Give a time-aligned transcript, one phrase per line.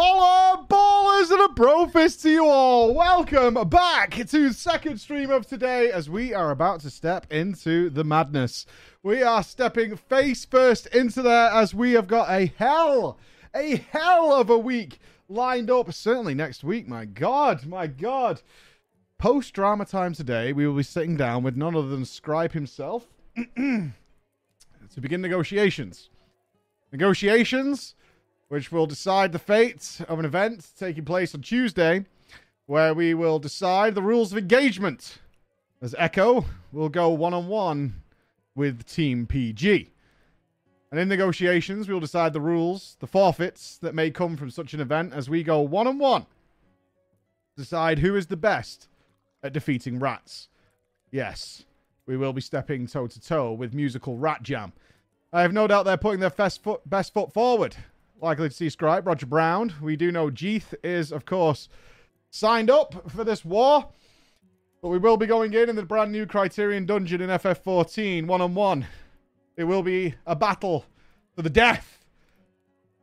[0.00, 2.94] Holla, ballers and a brofist to you all.
[2.94, 8.04] Welcome back to second stream of today as we are about to step into the
[8.04, 8.64] madness.
[9.02, 13.18] We are stepping face first into there as we have got a hell,
[13.52, 15.92] a hell of a week lined up.
[15.92, 18.40] Certainly next week, my God, my God.
[19.18, 23.08] Post drama time today, we will be sitting down with none other than Scribe himself
[23.56, 23.90] to
[25.00, 26.08] begin negotiations.
[26.92, 27.96] Negotiations
[28.48, 32.04] which will decide the fate of an event taking place on Tuesday,
[32.66, 35.18] where we will decide the rules of engagement.
[35.80, 38.02] As Echo will go one on one
[38.54, 39.90] with Team PG.
[40.90, 44.72] And in negotiations, we will decide the rules, the forfeits that may come from such
[44.72, 46.26] an event as we go one on one.
[47.56, 48.88] Decide who is the best
[49.42, 50.48] at defeating rats.
[51.10, 51.64] Yes,
[52.06, 54.72] we will be stepping toe to toe with musical Rat Jam.
[55.32, 57.76] I have no doubt they're putting their best foot, best foot forward
[58.20, 59.74] likely to see Scribe, Roger Brown.
[59.80, 61.68] We do know Jeeth is, of course,
[62.30, 63.88] signed up for this war.
[64.82, 68.40] But we will be going in in the brand new Criterion Dungeon in FF14, one
[68.40, 68.86] on one.
[69.56, 70.84] It will be a battle
[71.36, 71.98] to the death.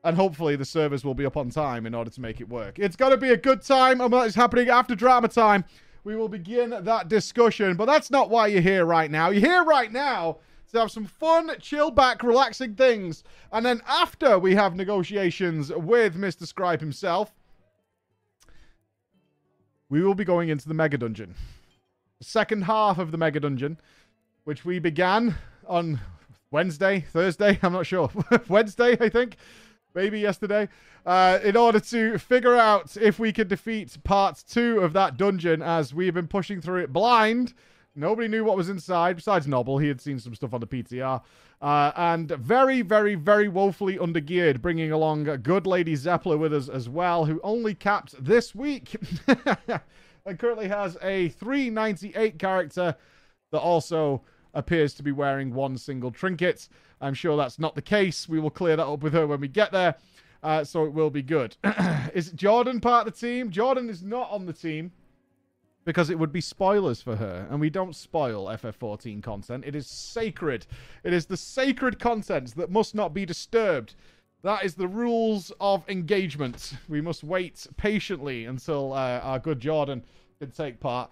[0.04, 2.80] And hopefully the servers will be up on time in order to make it work.
[2.80, 5.66] It's going to be a good time, and what is happening after drama time.
[6.04, 7.76] We will begin that discussion.
[7.76, 9.32] But that's not why you're here right now.
[9.32, 10.38] You're here right now
[10.76, 13.24] to have some fun, chill back, relaxing things.
[13.52, 16.46] And then after we have negotiations with Mr.
[16.46, 17.34] Scribe himself,
[19.90, 21.36] we will be going into the Mega Dungeon.
[22.20, 23.78] The second half of the Mega Dungeon,
[24.44, 25.36] which we began
[25.68, 26.00] on
[26.52, 28.10] Wednesday, Thursday, I'm not sure.
[28.48, 29.38] Wednesday, I think.
[29.94, 30.68] Maybe yesterday.
[31.06, 35.62] Uh, in order to figure out if we could defeat part two of that dungeon
[35.62, 37.54] as we've been pushing through it blind
[37.96, 39.78] Nobody knew what was inside besides Noble.
[39.78, 41.22] He had seen some stuff on the PTR.
[41.62, 46.90] Uh, and very, very, very woefully undergeared, bringing along good Lady Zeppler with us as
[46.90, 48.98] well, who only capped this week
[50.26, 52.96] and currently has a 398 character
[53.52, 54.22] that also
[54.54, 56.68] appears to be wearing one single trinket.
[57.00, 58.28] I'm sure that's not the case.
[58.28, 59.96] We will clear that up with her when we get there.
[60.44, 61.56] Uh, so it will be good.
[62.14, 63.50] is Jordan part of the team?
[63.50, 64.92] Jordan is not on the team
[65.86, 69.64] because it would be spoilers for her, and we don't spoil FF14 content.
[69.66, 70.66] It is sacred.
[71.04, 73.96] It is the sacred content that must not be disturbed.
[74.42, 76.74] That is the rules of engagement.
[76.90, 80.04] We must wait patiently until uh, our good Jordan
[80.40, 81.12] can take part.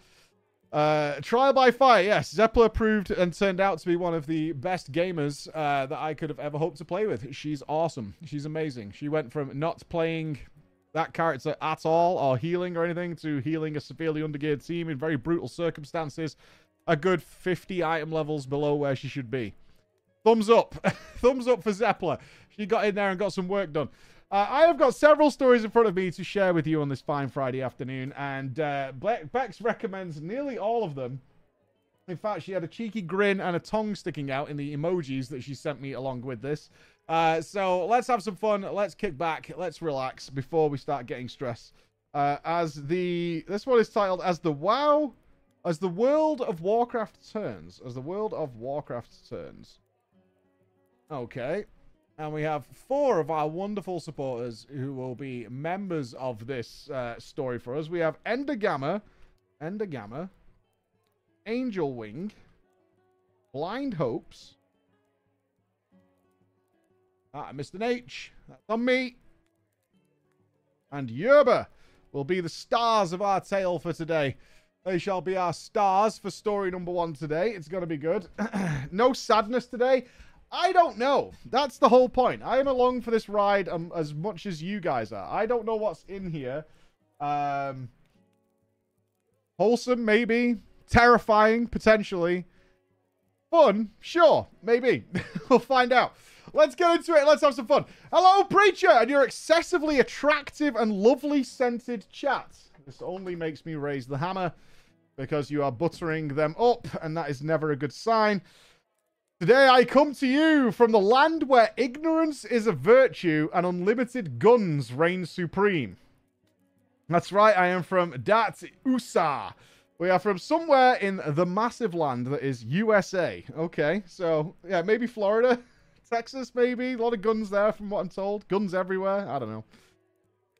[0.72, 2.34] Uh, Trial by Fire, yes.
[2.34, 6.16] Zeppler proved and turned out to be one of the best gamers uh, that I
[6.16, 7.34] could have ever hoped to play with.
[7.36, 8.16] She's awesome.
[8.26, 8.94] She's amazing.
[8.96, 10.40] She went from not playing
[10.94, 14.98] that character at all or healing or anything to healing a severely undergeared team in
[14.98, 16.36] very brutal circumstances.
[16.88, 19.54] A good 50 item levels below where she should be.
[20.24, 20.76] Thumbs up.
[21.18, 22.20] Thumbs up for Zeppler.
[22.50, 23.90] She got in there and got some work done.
[24.32, 26.90] Uh, I have got several stories in front of me to share with you on
[26.90, 28.92] this fine Friday afternoon, and uh,
[29.32, 31.22] Bex recommends nearly all of them.
[32.08, 35.30] In fact, she had a cheeky grin and a tongue sticking out in the emojis
[35.30, 36.70] that she sent me along with this.
[37.08, 38.62] Uh, so let's have some fun.
[38.62, 39.52] Let's kick back.
[39.58, 41.74] Let's relax before we start getting stressed.
[42.14, 45.14] Uh, as the this one is titled as the WoW,
[45.66, 49.80] as the world of Warcraft turns, as the world of Warcraft turns.
[51.12, 51.66] Okay,
[52.18, 57.20] and we have four of our wonderful supporters who will be members of this uh,
[57.20, 57.90] story for us.
[57.90, 59.02] We have Ender Gamma,
[59.62, 60.30] Ender Gamma,
[61.48, 62.32] Angel Wing,
[63.52, 64.56] Blind Hopes.
[67.34, 67.82] Ah, Mr.
[67.82, 68.32] H.
[68.48, 69.16] That's on me.
[70.92, 71.68] And Yerba
[72.12, 74.38] will be the stars of our tale for today.
[74.86, 77.52] They shall be our stars for story number one today.
[77.52, 78.28] It's going to be good.
[78.92, 80.06] no sadness today.
[80.52, 81.32] I don't know.
[81.50, 82.44] That's the whole point.
[82.44, 85.28] I am along for this ride um, as much as you guys are.
[85.28, 86.66] I don't know what's in here.
[87.20, 87.90] Um,
[89.58, 90.58] wholesome, maybe.
[90.88, 92.46] Terrifying, potentially.
[93.50, 95.06] Fun, sure, maybe.
[95.50, 96.16] we'll find out.
[96.56, 97.26] Let's get into it.
[97.26, 97.86] Let's have some fun.
[98.12, 102.56] Hello, Preacher, and your excessively attractive and lovely scented chat.
[102.86, 104.54] This only makes me raise the hammer
[105.16, 108.42] because you are buttering them up, and that is never a good sign.
[109.40, 114.38] Today I come to you from the land where ignorance is a virtue and unlimited
[114.38, 115.98] guns reign supreme.
[117.10, 119.50] That's right, I am from Dat USA.
[119.98, 123.44] We are from somewhere in the massive land that is USA.
[123.58, 125.60] Okay, so yeah, maybe Florida.
[126.14, 126.94] Texas, maybe.
[126.94, 128.48] A lot of guns there, from what I'm told.
[128.48, 129.28] Guns everywhere.
[129.28, 129.64] I don't know.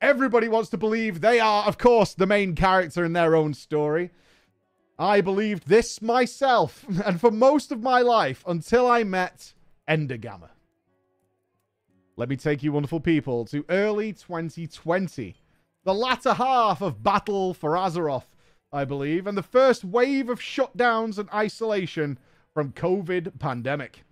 [0.00, 4.10] Everybody wants to believe they are, of course, the main character in their own story.
[4.98, 9.54] I believed this myself, and for most of my life, until I met
[9.88, 10.50] Endergamma.
[12.16, 15.36] Let me take you, wonderful people, to early 2020,
[15.84, 18.26] the latter half of Battle for Azeroth,
[18.72, 22.18] I believe, and the first wave of shutdowns and isolation
[22.52, 24.02] from COVID pandemic.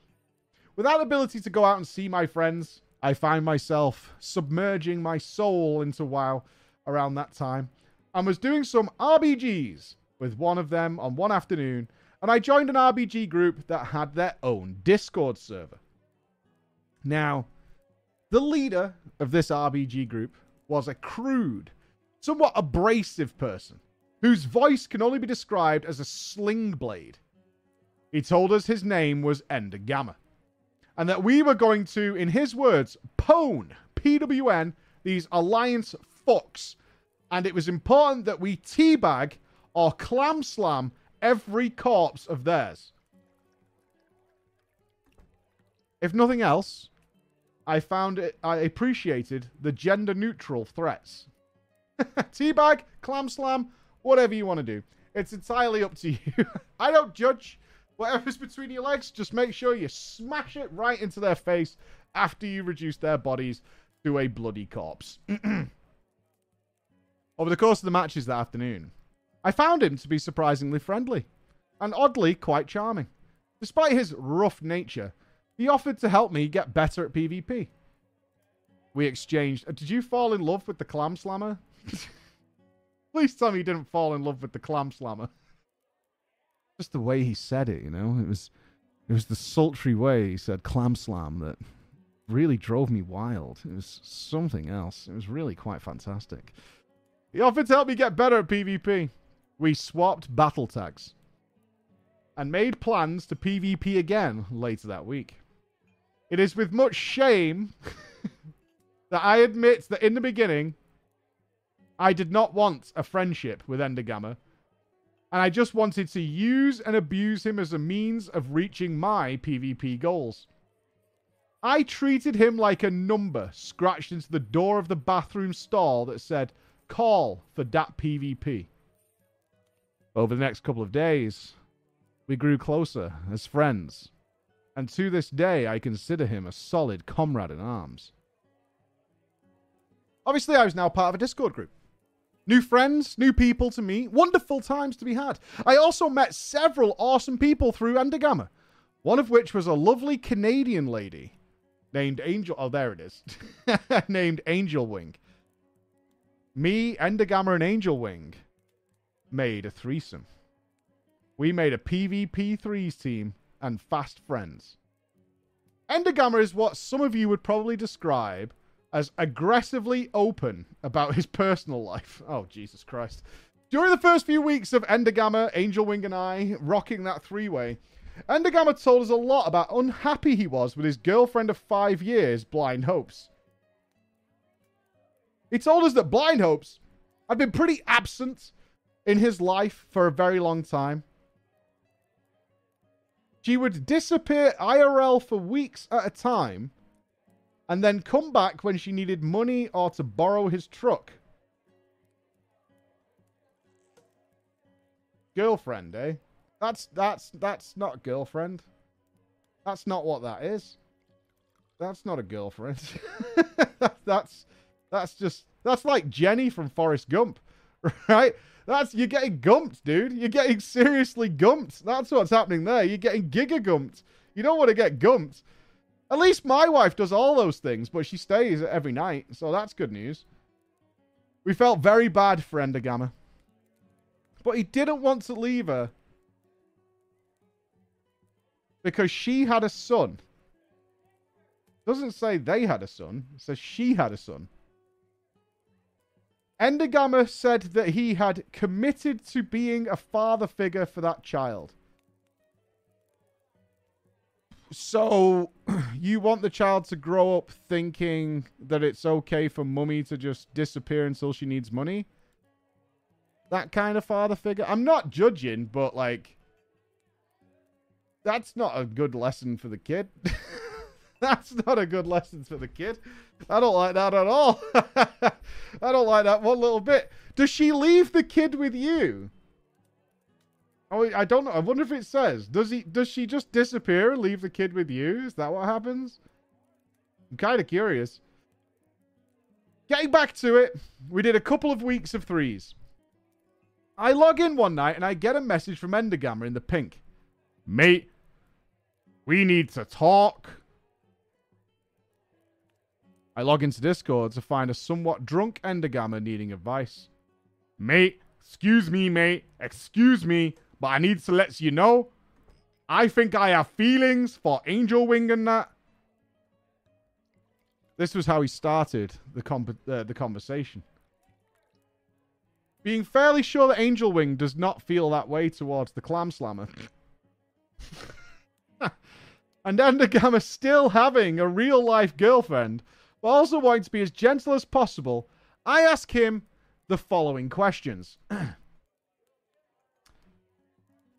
[0.76, 5.82] Without ability to go out and see my friends, I find myself submerging my soul
[5.82, 6.44] into WoW
[6.86, 7.68] around that time
[8.14, 11.90] and was doing some RBGs with one of them on one afternoon,
[12.22, 15.78] and I joined an RBG group that had their own Discord server.
[17.04, 17.46] Now,
[18.30, 20.36] the leader of this RBG group
[20.68, 21.70] was a crude,
[22.20, 23.80] somewhat abrasive person
[24.22, 27.18] whose voice can only be described as a sling blade.
[28.12, 30.16] He told us his name was Ender Gamma,
[30.96, 34.72] and that we were going to, in his words, pwn, PWN,
[35.02, 35.94] these alliance
[36.26, 36.76] fucks,
[37.30, 39.32] and it was important that we teabag
[39.74, 40.92] or clam slam
[41.22, 42.92] every corpse of theirs.
[46.00, 46.88] If nothing else,
[47.66, 51.28] I found it, I appreciated the gender neutral threats.
[51.98, 53.68] Teabag, clam slam,
[54.02, 54.82] whatever you want to do.
[55.14, 56.18] It's entirely up to you.
[56.80, 57.60] I don't judge.
[58.02, 61.76] Whatever's between your legs, just make sure you smash it right into their face
[62.16, 63.62] after you reduce their bodies
[64.02, 65.20] to a bloody corpse.
[67.38, 68.90] Over the course of the matches that afternoon,
[69.44, 71.26] I found him to be surprisingly friendly
[71.80, 73.06] and oddly quite charming.
[73.60, 75.12] Despite his rough nature,
[75.56, 77.68] he offered to help me get better at PvP.
[78.94, 79.72] We exchanged.
[79.76, 81.56] Did you fall in love with the Clam Slammer?
[83.12, 85.28] Please tell me you didn't fall in love with the Clam Slammer.
[86.82, 88.50] Just the way he said it, you know, it was,
[89.08, 91.56] it was the sultry way he said Clam Slam that
[92.26, 93.60] really drove me wild.
[93.64, 95.06] It was something else.
[95.06, 96.52] It was really quite fantastic.
[97.32, 99.10] He offered to help me get better at PvP.
[99.60, 101.14] We swapped battle tags
[102.36, 105.36] and made plans to PvP again later that week.
[106.32, 107.74] It is with much shame
[109.12, 110.74] that I admit that in the beginning,
[111.96, 114.36] I did not want a friendship with Endergamma,
[115.32, 119.38] and I just wanted to use and abuse him as a means of reaching my
[119.38, 120.46] PvP goals.
[121.62, 126.20] I treated him like a number scratched into the door of the bathroom stall that
[126.20, 126.52] said,
[126.88, 128.66] Call for dat PvP.
[130.14, 131.54] Over the next couple of days,
[132.26, 134.10] we grew closer as friends
[134.76, 138.12] and to this day I consider him a solid comrade in arms.
[140.24, 141.70] Obviously, I was now part of a Discord group.
[142.46, 145.38] New friends, new people to meet, wonderful times to be had.
[145.64, 148.48] I also met several awesome people through Endergamma,
[149.02, 151.34] one of which was a lovely Canadian lady
[151.92, 152.56] named Angel.
[152.58, 153.22] Oh, there it is.
[154.08, 155.14] named Angel Wing.
[156.54, 158.34] Me, Endergamma, and Angel Wing
[159.30, 160.26] made a threesome.
[161.38, 164.76] We made a PvP threes team and fast friends.
[165.88, 168.52] Endergamma is what some of you would probably describe
[168.92, 172.22] as aggressively open about his personal life.
[172.28, 173.22] Oh, Jesus Christ.
[173.70, 177.78] During the first few weeks of Endergamma, Angel Wing, and I rocking that three way,
[178.28, 182.44] Endergamma told us a lot about unhappy he was with his girlfriend of five years,
[182.44, 183.30] Blind Hopes.
[185.50, 186.80] He told us that Blind Hopes
[187.28, 188.52] had been pretty absent
[189.06, 191.02] in his life for a very long time.
[193.40, 196.70] She would disappear IRL for weeks at a time
[197.72, 201.10] and then come back when she needed money or to borrow his truck.
[205.34, 206.12] Girlfriend, eh?
[206.60, 208.62] That's that's that's not girlfriend.
[209.64, 210.76] That's not what that is.
[211.80, 212.78] That's not a girlfriend.
[214.04, 214.44] that's
[214.90, 217.40] that's just that's like Jenny from Forrest Gump,
[218.08, 218.36] right?
[218.66, 220.12] That's you're getting gumped, dude.
[220.12, 221.84] You're getting seriously gumped.
[221.84, 222.84] That's what's happening there.
[222.84, 224.02] You're getting giga gumped.
[224.34, 225.40] You don't want to get gumped.
[226.12, 229.72] At least my wife does all those things, but she stays every night, so that's
[229.72, 230.26] good news.
[231.44, 233.10] We felt very bad for Endergamma.
[234.44, 235.90] But he didn't want to leave her
[238.82, 240.20] because she had a son.
[241.86, 244.48] Doesn't say they had a son, it says she had a son.
[246.60, 251.72] Endergamma said that he had committed to being a father figure for that child.
[254.72, 255.50] So,
[255.94, 260.52] you want the child to grow up thinking that it's okay for mummy to just
[260.54, 262.06] disappear until she needs money?
[263.50, 264.64] That kind of father figure?
[264.66, 266.36] I'm not judging, but like,
[268.24, 270.08] that's not a good lesson for the kid.
[271.20, 272.98] That's not a good lesson for the kid.
[273.48, 274.60] I don't like that at all.
[274.74, 275.30] I
[275.80, 277.12] don't like that one little bit.
[277.36, 279.30] Does she leave the kid with you?
[280.92, 281.50] Oh, I don't know.
[281.50, 282.46] I wonder if it says.
[282.46, 282.82] Does he?
[282.82, 285.24] Does she just disappear and leave the kid with you?
[285.24, 286.20] Is that what happens?
[287.30, 288.20] I'm kind of curious.
[289.88, 292.74] Getting back to it, we did a couple of weeks of threes.
[293.96, 297.00] I log in one night and I get a message from Endergamma in the pink.
[297.66, 298.10] Mate,
[299.24, 300.50] we need to talk.
[303.34, 307.08] I log into Discord to find a somewhat drunk Endergamma needing advice.
[307.78, 312.10] Mate, excuse me, mate, excuse me, but I need to let you know
[312.92, 315.70] I think I have feelings for Angel Wing and that.
[317.96, 320.82] This was how he started the, uh, the conversation.
[322.82, 326.68] Being fairly sure that Angel Wing does not feel that way towards the Clam Slammer.
[329.64, 332.82] and Endergamma still having a real life girlfriend,
[333.22, 335.28] but also wanting to be as gentle as possible,
[335.64, 336.42] I ask him
[336.88, 338.18] the following questions.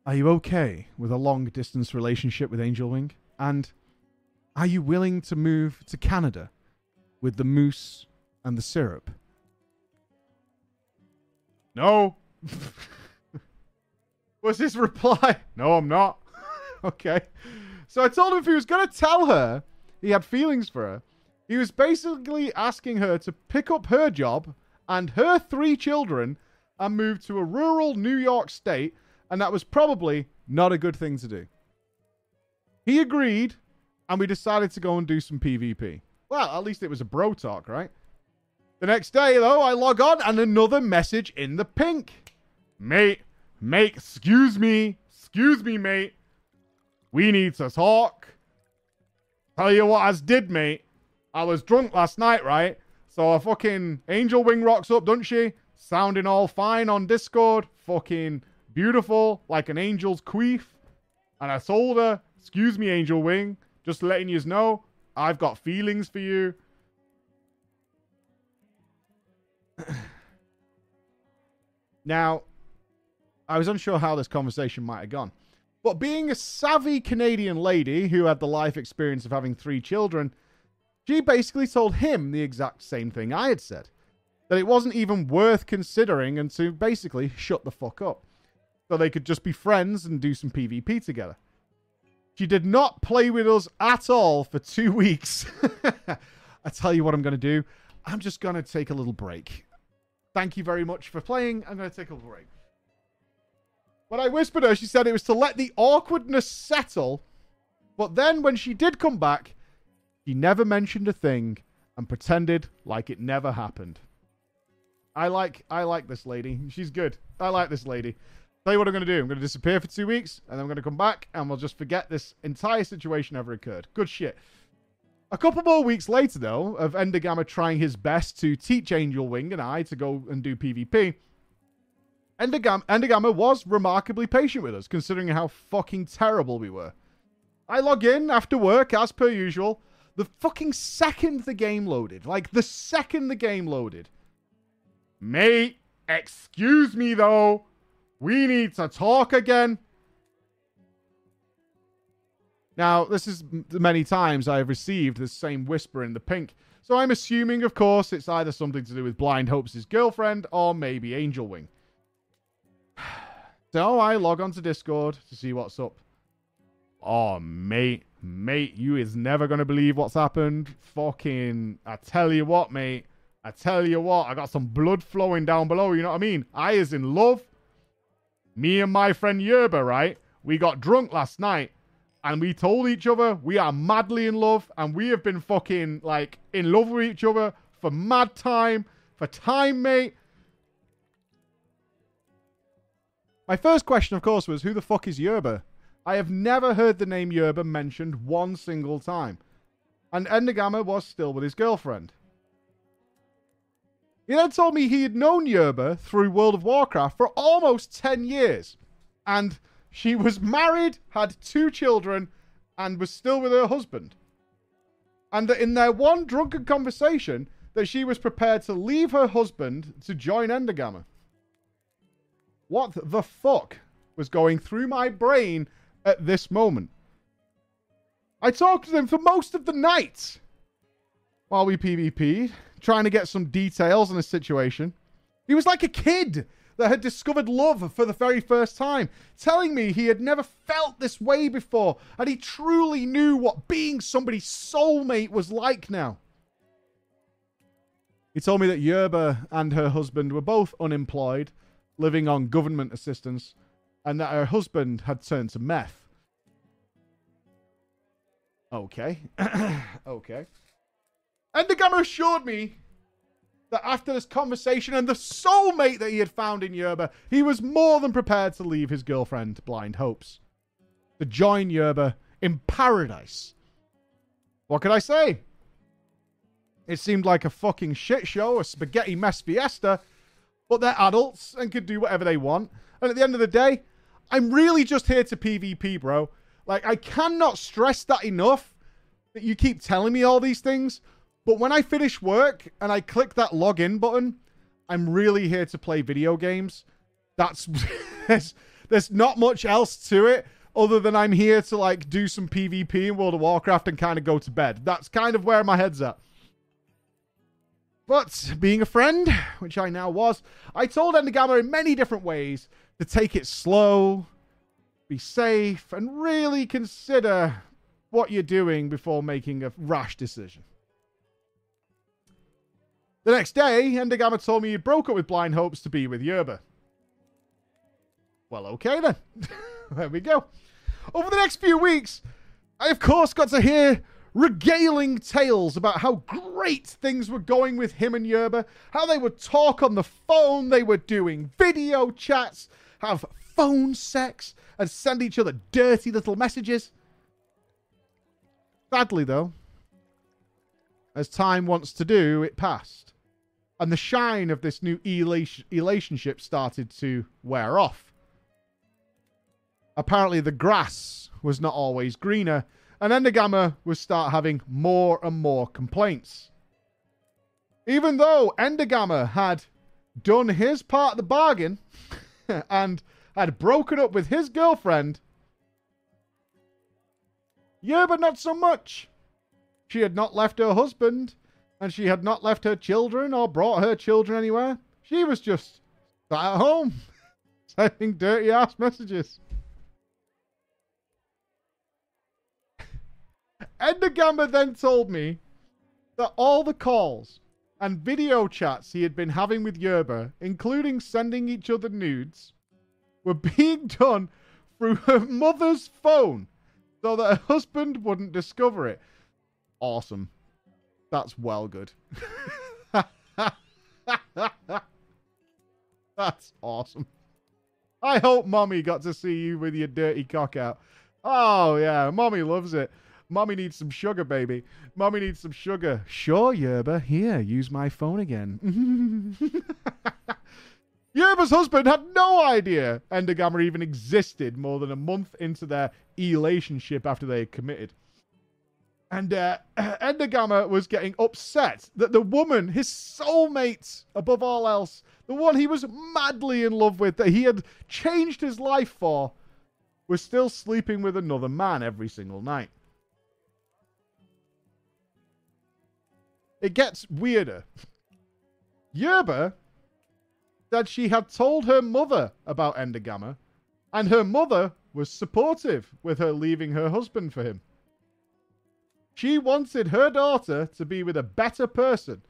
[0.05, 3.11] Are you okay with a long distance relationship with Angel Wing?
[3.39, 3.71] And
[4.53, 6.51] are you willing to move to Canada
[7.21, 8.05] with the moose
[8.43, 9.09] and the syrup?
[11.73, 12.17] No.
[14.41, 15.37] Was his reply?
[15.55, 16.19] No, I'm not.
[16.83, 17.21] okay.
[17.87, 19.63] So I told him if he was going to tell her
[20.01, 21.01] he had feelings for her,
[21.47, 24.53] he was basically asking her to pick up her job
[24.89, 26.37] and her three children
[26.77, 28.95] and move to a rural New York state,
[29.33, 31.47] and that was probably not a good thing to do.
[32.85, 33.55] He agreed,
[34.07, 36.01] and we decided to go and do some PvP.
[36.29, 37.89] Well, at least it was a bro talk, right?
[38.79, 42.35] The next day, though, I log on and another message in the pink.
[42.77, 43.21] Mate,
[43.59, 46.13] mate, excuse me, excuse me, mate.
[47.11, 48.27] We need to talk.
[49.57, 50.85] Tell you what I did, mate.
[51.33, 52.77] I was drunk last night, right?
[53.09, 55.53] So a fucking Angel Wing rocks up, doesn't she?
[55.73, 57.67] Sounding all fine on Discord.
[57.87, 58.43] Fucking
[58.73, 60.63] beautiful, like an angel's queef.
[61.41, 64.83] And I told her, excuse me, Angel Wing, just letting you know,
[65.15, 66.53] I've got feelings for you.
[72.05, 72.43] now,
[73.47, 75.31] I was unsure how this conversation might have gone.
[75.83, 80.33] But being a savvy Canadian lady who had the life experience of having three children,
[81.05, 83.89] she basically told him the exact same thing I had said.
[84.49, 88.25] That it wasn't even worth considering and to basically shut the fuck up.
[88.93, 91.35] So they could just be friends and do some PvP together.
[92.35, 95.47] She did not play with us at all for two weeks.
[96.63, 97.63] I tell you what I'm going to do.
[98.05, 99.65] I'm just going to take a little break.
[100.35, 101.63] Thank you very much for playing.
[101.67, 102.45] I'm going to take a break.
[104.09, 107.23] When I whispered her, she said it was to let the awkwardness settle.
[107.97, 109.55] But then when she did come back,
[110.23, 111.57] she never mentioned a thing
[111.97, 113.99] and pretended like it never happened.
[115.15, 116.59] I like I like this lady.
[116.69, 117.17] She's good.
[117.39, 118.15] I like this lady.
[118.65, 119.19] Tell you what I'm going to do.
[119.19, 121.49] I'm going to disappear for two weeks, and then I'm going to come back, and
[121.49, 123.89] we'll just forget this entire situation ever occurred.
[123.93, 124.37] Good shit.
[125.33, 129.51] A couple more weeks later, though, of Endergamma trying his best to teach Angel Wing
[129.51, 131.15] and I to go and do PvP,
[132.39, 136.93] Endergamma, Endergamma was remarkably patient with us, considering how fucking terrible we were.
[137.67, 139.81] I log in after work, as per usual,
[140.15, 142.25] the fucking second the game loaded.
[142.25, 144.07] Like, the second the game loaded.
[145.19, 147.65] Mate, excuse me though.
[148.19, 149.77] We need to talk again.
[152.75, 156.55] Now, this is many times I have received the same whisper in the pink.
[156.81, 160.73] So I'm assuming, of course, it's either something to do with Blind Hope's girlfriend or
[160.73, 161.67] maybe Angel Wing.
[163.71, 165.95] So I log onto Discord to see what's up.
[167.01, 168.03] Oh, mate.
[168.21, 170.69] Mate, you is never going to believe what's happened.
[170.93, 173.05] Fucking, I tell you what, mate.
[173.43, 176.19] I tell you what, I got some blood flowing down below, you know what I
[176.19, 176.45] mean?
[176.53, 177.41] I is in love.
[178.55, 180.17] Me and my friend Yerba, right?
[180.43, 181.71] We got drunk last night
[182.23, 186.01] and we told each other we are madly in love and we have been fucking
[186.03, 190.15] like in love with each other for mad time, for time, mate.
[193.47, 195.63] My first question, of course, was who the fuck is Yerba?
[196.05, 199.37] I have never heard the name Yerba mentioned one single time.
[200.11, 202.13] And Endergamma was still with his girlfriend.
[204.27, 208.25] He then told me he had known Yerba through World of Warcraft for almost 10
[208.25, 208.77] years.
[209.27, 212.29] And she was married, had two children,
[212.77, 214.15] and was still with her husband.
[215.31, 219.93] And that in their one drunken conversation, that she was prepared to leave her husband
[220.05, 221.05] to join Endergamma.
[222.67, 223.77] What the fuck
[224.15, 225.67] was going through my brain
[226.05, 226.89] at this moment.
[228.41, 230.39] I talked to him for most of the night
[231.47, 232.51] while we PvP,
[232.83, 234.93] trying to get some details on the situation.
[235.47, 236.45] He was like a kid,
[236.77, 240.99] that had discovered love for the very first time, telling me he had never felt
[240.99, 246.17] this way before and he truly knew what being somebody's soulmate was like now.
[248.33, 251.51] He told me that Yerba and her husband were both unemployed,
[251.99, 253.53] living on government assistance,
[254.03, 255.99] and that her husband had turned to meth.
[258.71, 259.19] Okay.
[260.07, 260.47] okay.
[261.55, 262.77] Endergamma assured me
[263.69, 267.61] that after this conversation and the soulmate that he had found in Yerba, he was
[267.61, 270.39] more than prepared to leave his girlfriend Blind Hopes.
[271.19, 273.55] To join Yerba in paradise.
[274.67, 275.41] What could I say?
[276.87, 280.01] It seemed like a fucking shit show, a spaghetti mess fiesta,
[280.69, 282.71] but they're adults and can do whatever they want.
[283.01, 283.83] And at the end of the day,
[284.31, 286.29] I'm really just here to PvP, bro.
[286.65, 288.73] Like, I cannot stress that enough
[289.33, 291.01] that you keep telling me all these things.
[291.45, 294.37] But when I finish work and I click that login button,
[294.87, 296.85] I'm really here to play video games.
[297.37, 297.67] That's
[298.27, 298.53] there's,
[298.89, 300.45] there's not much else to it
[300.75, 304.17] other than I'm here to like do some PvP in World of Warcraft and kind
[304.17, 304.85] of go to bed.
[304.85, 306.17] That's kind of where my head's at.
[308.07, 310.43] But being a friend, which I now was,
[310.75, 312.67] I told Endergamma in many different ways
[312.99, 314.27] to take it slow,
[315.07, 317.63] be safe, and really consider
[318.09, 320.63] what you're doing before making a rash decision.
[323.23, 326.21] The next day, Endergamma told me he broke up with Blind Hopes to be with
[326.21, 326.59] Yerba.
[328.49, 329.15] Well, okay then.
[329.91, 330.45] there we go.
[331.13, 332.21] Over the next few weeks,
[332.79, 334.03] I of course got to hear
[334.33, 339.39] regaling tales about how great things were going with him and Yerba, how they would
[339.39, 342.67] talk on the phone, they were doing video chats,
[342.99, 346.91] have phone sex, and send each other dirty little messages.
[348.91, 349.53] Sadly, though,
[351.15, 353.12] as time wants to do, it passed.
[353.79, 358.13] And the shine of this new relationship started to wear off.
[359.97, 362.65] Apparently, the grass was not always greener,
[363.01, 366.51] and Endergamma would start having more and more complaints.
[367.85, 369.65] Even though Endergamma had
[370.21, 371.79] done his part of the bargain
[372.69, 373.01] and
[373.35, 375.19] had broken up with his girlfriend.
[377.81, 379.09] Yeah, but not so much.
[379.87, 381.35] She had not left her husband,
[381.81, 384.77] and she had not left her children or brought her children anywhere.
[385.01, 385.81] She was just
[386.29, 386.93] sat at home,
[387.67, 389.39] sending dirty ass messages.
[393.81, 395.39] Endergamma then told me
[396.17, 397.39] that all the calls
[397.81, 402.53] and video chats he had been having with Yerba, including sending each other nudes,
[403.23, 404.29] were being done
[404.77, 406.47] through her mother's phone
[407.01, 409.01] so that her husband wouldn't discover it.
[409.79, 410.29] Awesome.
[411.13, 411.91] That's well good.
[416.17, 417.05] That's awesome.
[418.01, 420.79] I hope mommy got to see you with your dirty cock out.
[421.23, 422.09] Oh, yeah.
[422.09, 422.89] Mommy loves it.
[423.29, 424.63] Mommy needs some sugar, baby.
[424.95, 426.01] Mommy needs some sugar.
[426.07, 426.99] Sure, Yerba.
[426.99, 429.37] Here, use my phone again.
[431.13, 437.05] Yerba's husband had no idea Endergamma even existed more than a month into their relationship
[437.05, 437.93] after they had committed.
[439.13, 439.59] And uh,
[440.67, 445.85] was getting upset that the woman, his soulmate above all else, the one he was
[446.15, 449.31] madly in love with, that he had changed his life for,
[450.07, 452.71] was still sleeping with another man every single night.
[456.59, 457.65] It gets weirder.
[458.93, 459.53] Yerba
[460.71, 463.37] that she had told her mother about Endergamma,
[463.93, 467.61] and her mother was supportive with her leaving her husband for him.
[469.13, 472.21] She wanted her daughter to be with a better person,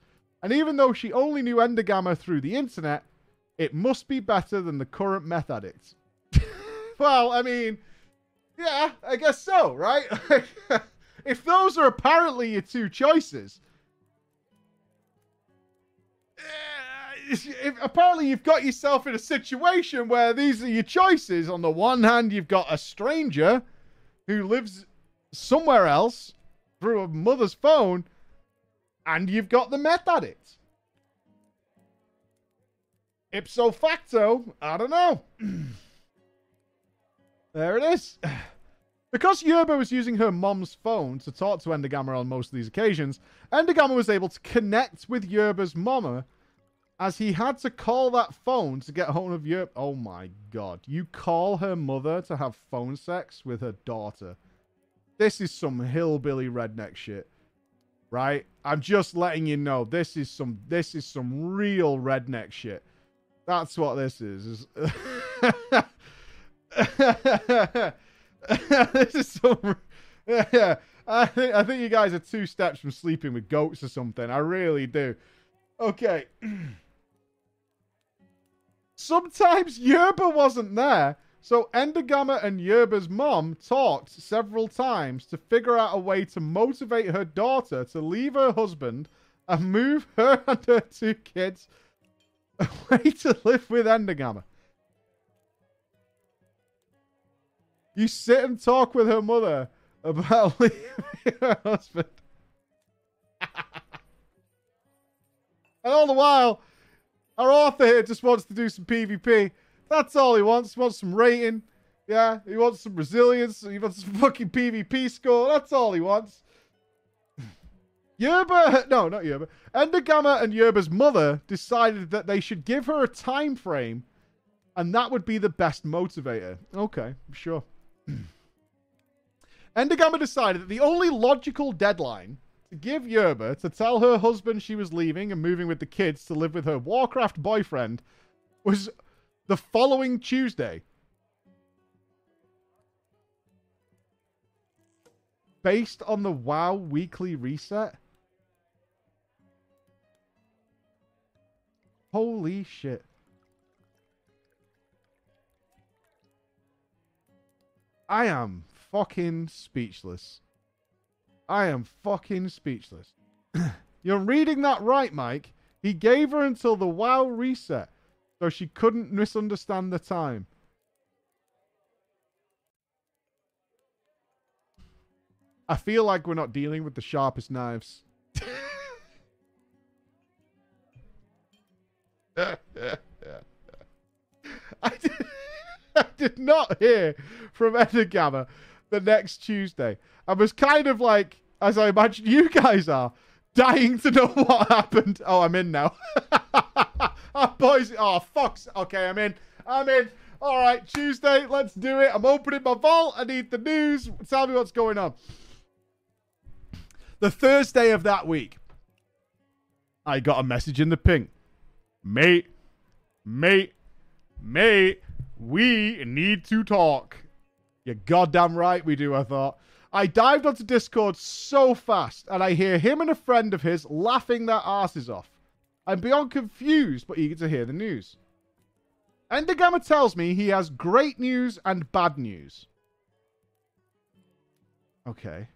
[0.41, 3.03] and even though she only knew Endergamma through the internet,
[3.57, 5.95] it must be better than the current meth addict.
[6.97, 7.77] well, I mean,
[8.57, 10.05] yeah, I guess so, right?
[11.25, 13.61] if those are apparently your two choices,
[16.37, 16.43] eh,
[17.29, 21.49] if, apparently you've got yourself in a situation where these are your choices.
[21.49, 23.61] On the one hand, you've got a stranger
[24.27, 24.85] who lives
[25.31, 26.33] somewhere else
[26.83, 28.03] through a mother's phone,
[29.05, 30.57] and you've got the meth addict.
[33.31, 35.21] Ipso facto, I don't know.
[37.53, 38.19] there it is.
[39.11, 42.67] Because Yerba was using her mom's phone to talk to Endergamma on most of these
[42.67, 43.19] occasions,
[43.51, 46.25] Endergamma was able to connect with Yerba's mama
[46.99, 49.69] as he had to call that phone to get hold of your.
[49.75, 50.79] Oh my god.
[50.87, 54.35] You call her mother to have phone sex with her daughter.
[55.17, 57.28] This is some hillbilly redneck shit.
[58.12, 58.45] Right?
[58.63, 62.84] I'm just letting you know this is some this is some real redneck shit.
[63.45, 64.45] That's what this is.
[64.45, 64.67] is-
[68.93, 69.76] this is so.
[70.28, 70.76] Yeah,
[71.08, 74.30] I think I think you guys are two steps from sleeping with goats or something.
[74.30, 75.15] I really do.
[75.80, 76.26] Okay.
[78.95, 85.93] Sometimes Yerba wasn't there, so Endergamma and Yerba's mom talked several times to figure out
[85.93, 89.10] a way to motivate her daughter to leave her husband
[89.49, 91.67] and move her and her two kids
[92.58, 94.43] away to live with Endergamma.
[97.97, 99.67] You sit and talk with her mother
[100.01, 100.77] about leaving
[101.41, 102.08] her husband.
[103.41, 103.51] and
[105.84, 106.62] all the while,
[107.38, 109.51] our author here just wants to do some PvP.
[109.93, 110.73] That's all he wants.
[110.73, 111.62] He wants some rating.
[112.08, 113.62] Yeah, he wants some resilience.
[113.62, 115.49] He wants some fucking PvP score.
[115.49, 116.43] That's all he wants.
[118.17, 119.47] Yerba, no, not Yerba.
[119.75, 124.03] Endergamma and Yerba's mother decided that they should give her a time frame,
[124.75, 126.58] and that would be the best motivator.
[126.73, 127.63] Okay, sure.
[129.75, 132.38] Endergamma decided that the only logical deadline
[132.71, 136.25] to give Yerba to tell her husband she was leaving and moving with the kids
[136.25, 138.01] to live with her Warcraft boyfriend
[138.63, 138.89] was
[139.47, 140.82] the following Tuesday.
[145.63, 147.95] Based on the WoW weekly reset?
[152.12, 153.03] Holy shit.
[158.08, 160.41] I am fucking speechless.
[161.49, 163.13] I am fucking speechless.
[164.03, 165.53] You're reading that right, Mike.
[165.82, 167.89] He gave her until the WoW reset,
[168.43, 170.47] so she couldn't misunderstand the time.
[175.69, 178.01] I feel like we're not dealing with the sharpest knives.
[182.36, 182.99] I did,
[185.95, 187.15] I did not hear
[187.53, 188.47] from Endergamma
[188.89, 189.97] the next Tuesday.
[190.27, 193.13] I was kind of like, as I imagine you guys are,
[193.56, 195.21] dying to know what happened.
[195.25, 195.95] Oh, I'm in now.
[197.35, 197.91] oh, boys.
[197.97, 198.67] Oh, fucks.
[198.75, 199.33] Okay, I'm in.
[199.65, 200.09] I'm in.
[200.41, 201.47] All right, Tuesday.
[201.47, 202.11] Let's do it.
[202.13, 203.15] I'm opening my vault.
[203.17, 204.09] I need the news.
[204.29, 205.13] Tell me what's going on.
[207.19, 208.57] The Thursday of that week,
[210.05, 211.29] I got a message in the ping.
[212.03, 212.47] Mate,
[213.25, 213.73] mate,
[214.41, 215.01] mate,
[215.39, 217.15] we need to talk.
[217.85, 219.57] You're goddamn right we do, I thought.
[219.93, 223.85] I dived onto Discord so fast, and I hear him and a friend of his
[223.85, 225.29] laughing their asses off.
[225.85, 228.17] I'm beyond confused, but eager to hear the news.
[229.31, 232.67] Endergamma tells me he has great news and bad news.
[235.07, 235.47] Okay.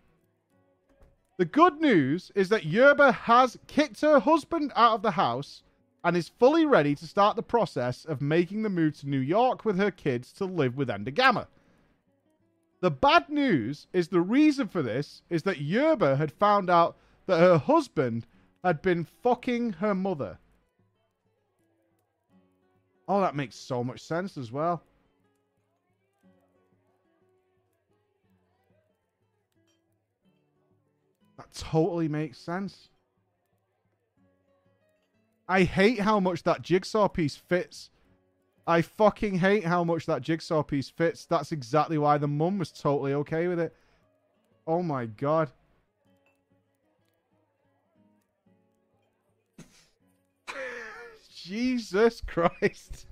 [1.37, 5.63] The good news is that Yerba has kicked her husband out of the house
[6.03, 9.63] and is fully ready to start the process of making the move to New York
[9.63, 11.47] with her kids to live with Endergamma.
[12.79, 17.39] The bad news is the reason for this is that Yerba had found out that
[17.39, 18.25] her husband
[18.67, 20.37] had been fucking her mother.
[23.07, 24.83] Oh, that makes so much sense as well.
[31.37, 32.89] That totally makes sense.
[35.47, 37.89] I hate how much that jigsaw piece fits.
[38.65, 41.25] I fucking hate how much that jigsaw piece fits.
[41.25, 43.73] That's exactly why the mum was totally okay with it.
[44.65, 45.51] Oh my god.
[51.47, 53.05] Jesus Christ.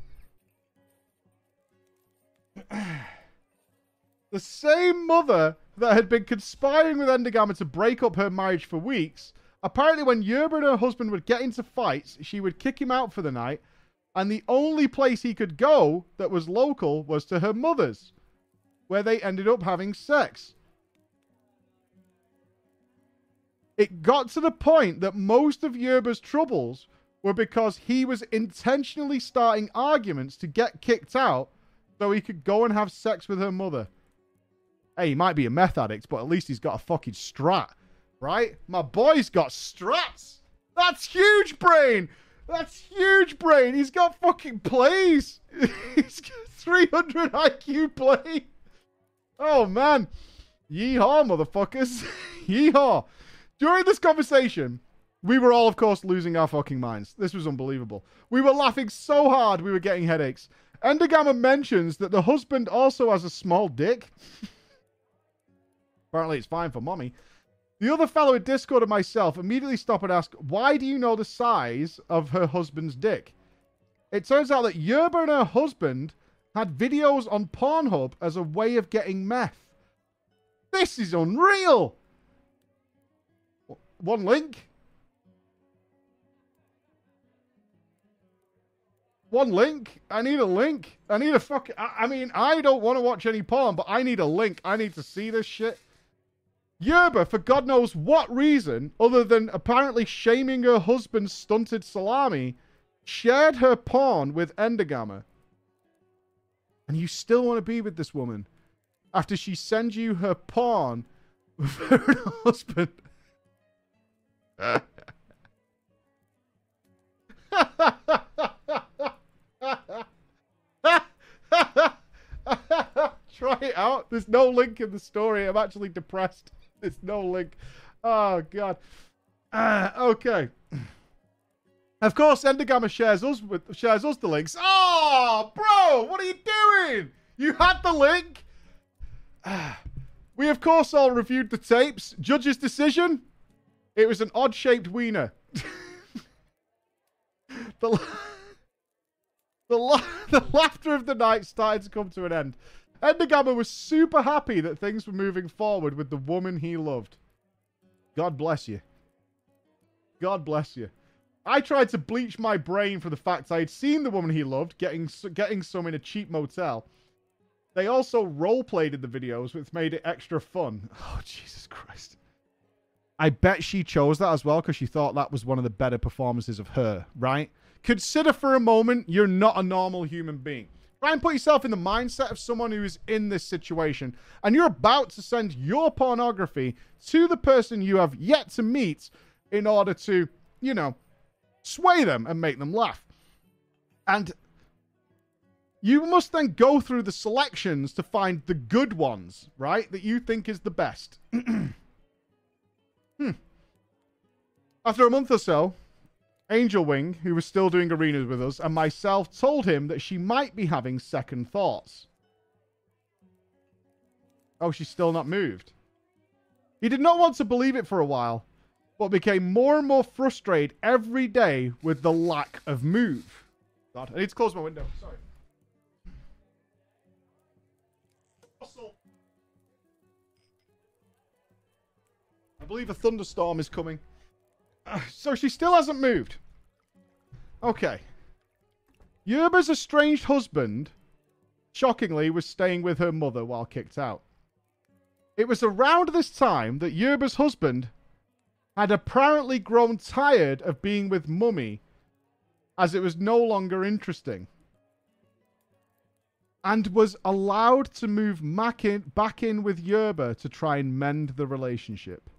[2.70, 8.78] the same mother that had been conspiring with Endergamma to break up her marriage for
[8.78, 9.32] weeks.
[9.64, 13.14] Apparently, when Yerba and her husband would get into fights, she would kick him out
[13.14, 13.62] for the night,
[14.16, 18.12] and the only place he could go that was local was to her mother's,
[18.88, 20.56] where they ended up having sex.
[23.78, 26.88] It got to the point that most of Yerba's troubles
[27.26, 31.50] were because he was intentionally starting arguments to get kicked out
[31.98, 33.88] so he could go and have sex with her mother.
[34.96, 37.70] Hey, he might be a meth addict, but at least he's got a fucking strat,
[38.20, 38.58] right?
[38.68, 40.42] My boy's got strats.
[40.78, 42.10] That's huge brain.
[42.48, 43.74] That's huge brain.
[43.74, 45.40] He's got fucking plays.
[45.96, 48.46] he's got 300 IQ play.
[49.40, 50.10] Oh, man.
[50.72, 52.08] Yeehaw, motherfuckers.
[52.46, 53.06] Yeehaw.
[53.58, 54.80] During this conversation,
[55.26, 57.16] we were all, of course, losing our fucking minds.
[57.18, 58.06] This was unbelievable.
[58.30, 60.50] We were laughing so hard we were getting headaches.
[60.84, 64.12] Endergamma mentions that the husband also has a small dick.
[66.12, 67.12] Apparently, it's fine for mommy.
[67.80, 71.16] The other fellow in Discord and myself immediately stop and ask, Why do you know
[71.16, 73.34] the size of her husband's dick?
[74.12, 76.14] It turns out that Yerba and her husband
[76.54, 79.62] had videos on Pornhub as a way of getting meth.
[80.72, 81.96] This is unreal.
[83.98, 84.65] One link.
[89.36, 90.00] One link.
[90.10, 90.98] I need a link.
[91.10, 91.70] I need a fuck.
[91.78, 94.62] I, I mean, I don't want to watch any porn, but I need a link.
[94.64, 95.78] I need to see this shit.
[96.80, 102.56] Yerba, for God knows what reason, other than apparently shaming her husband's stunted salami,
[103.04, 105.26] shared her porn with Endergamma.
[106.88, 108.48] And you still want to be with this woman
[109.14, 111.06] after she sends you her porn
[111.58, 112.88] with her husband.
[123.36, 124.10] Try it out.
[124.10, 125.46] There's no link in the story.
[125.46, 126.52] I'm actually depressed.
[126.82, 127.58] There's no link.
[128.04, 128.78] Oh, God.
[129.52, 130.50] Uh, okay.
[132.02, 134.56] Of course, Endergamma shares us with shares us the links.
[134.60, 137.12] Oh, bro, what are you doing?
[137.38, 138.46] You had the link.
[140.38, 142.14] We of course all reviewed the tapes.
[142.20, 143.22] Judge's decision:
[143.96, 145.32] it was an odd-shaped wiener.
[145.54, 145.64] the,
[149.70, 152.54] the, la- the laughter of the night started to come to an end.
[153.02, 157.18] Endergamma was super happy that things were moving forward with the woman he loved.
[158.16, 158.82] God bless you.
[160.22, 160.90] God bless you.
[161.46, 164.44] I tried to bleach my brain for the fact I had seen the woman he
[164.44, 166.88] loved getting getting some in a cheap motel.
[167.76, 170.90] They also role played in the videos, which made it extra fun.
[171.00, 172.18] Oh Jesus Christ!
[173.20, 175.70] I bet she chose that as well because she thought that was one of the
[175.70, 177.06] better performances of her.
[177.18, 177.52] Right?
[177.84, 180.68] Consider for a moment you're not a normal human being.
[181.06, 184.56] Try and put yourself in the mindset of someone who is in this situation, and
[184.56, 189.12] you're about to send your pornography to the person you have yet to meet
[189.52, 190.28] in order to,
[190.62, 190.96] you know,
[191.62, 193.04] sway them and make them laugh.
[194.08, 194.32] And
[195.80, 199.92] you must then go through the selections to find the good ones, right?
[199.92, 201.20] That you think is the best.
[201.32, 201.70] hmm.
[204.84, 205.76] After a month or so,
[206.52, 210.18] Angel Wing, who was still doing arenas with us, and myself told him that she
[210.18, 212.08] might be having second thoughts.
[214.62, 215.74] Oh, she's still not moved.
[216.82, 218.46] He did not want to believe it for a while,
[219.00, 223.44] but became more and more frustrated every day with the lack of move.
[223.94, 224.86] God, I need to close my window.
[225.00, 225.18] Sorry.
[232.62, 234.00] I believe a thunderstorm is coming.
[235.10, 236.36] So she still hasn't moved.
[237.64, 238.02] Okay.
[239.24, 240.92] Yerba's estranged husband,
[241.72, 244.22] shockingly, was staying with her mother while kicked out.
[245.36, 247.90] It was around this time that Yerba's husband
[248.78, 251.82] had apparently grown tired of being with Mummy
[252.78, 254.48] as it was no longer interesting
[256.64, 261.30] and was allowed to move back in, back in with Yerba to try and mend
[261.30, 262.30] the relationship.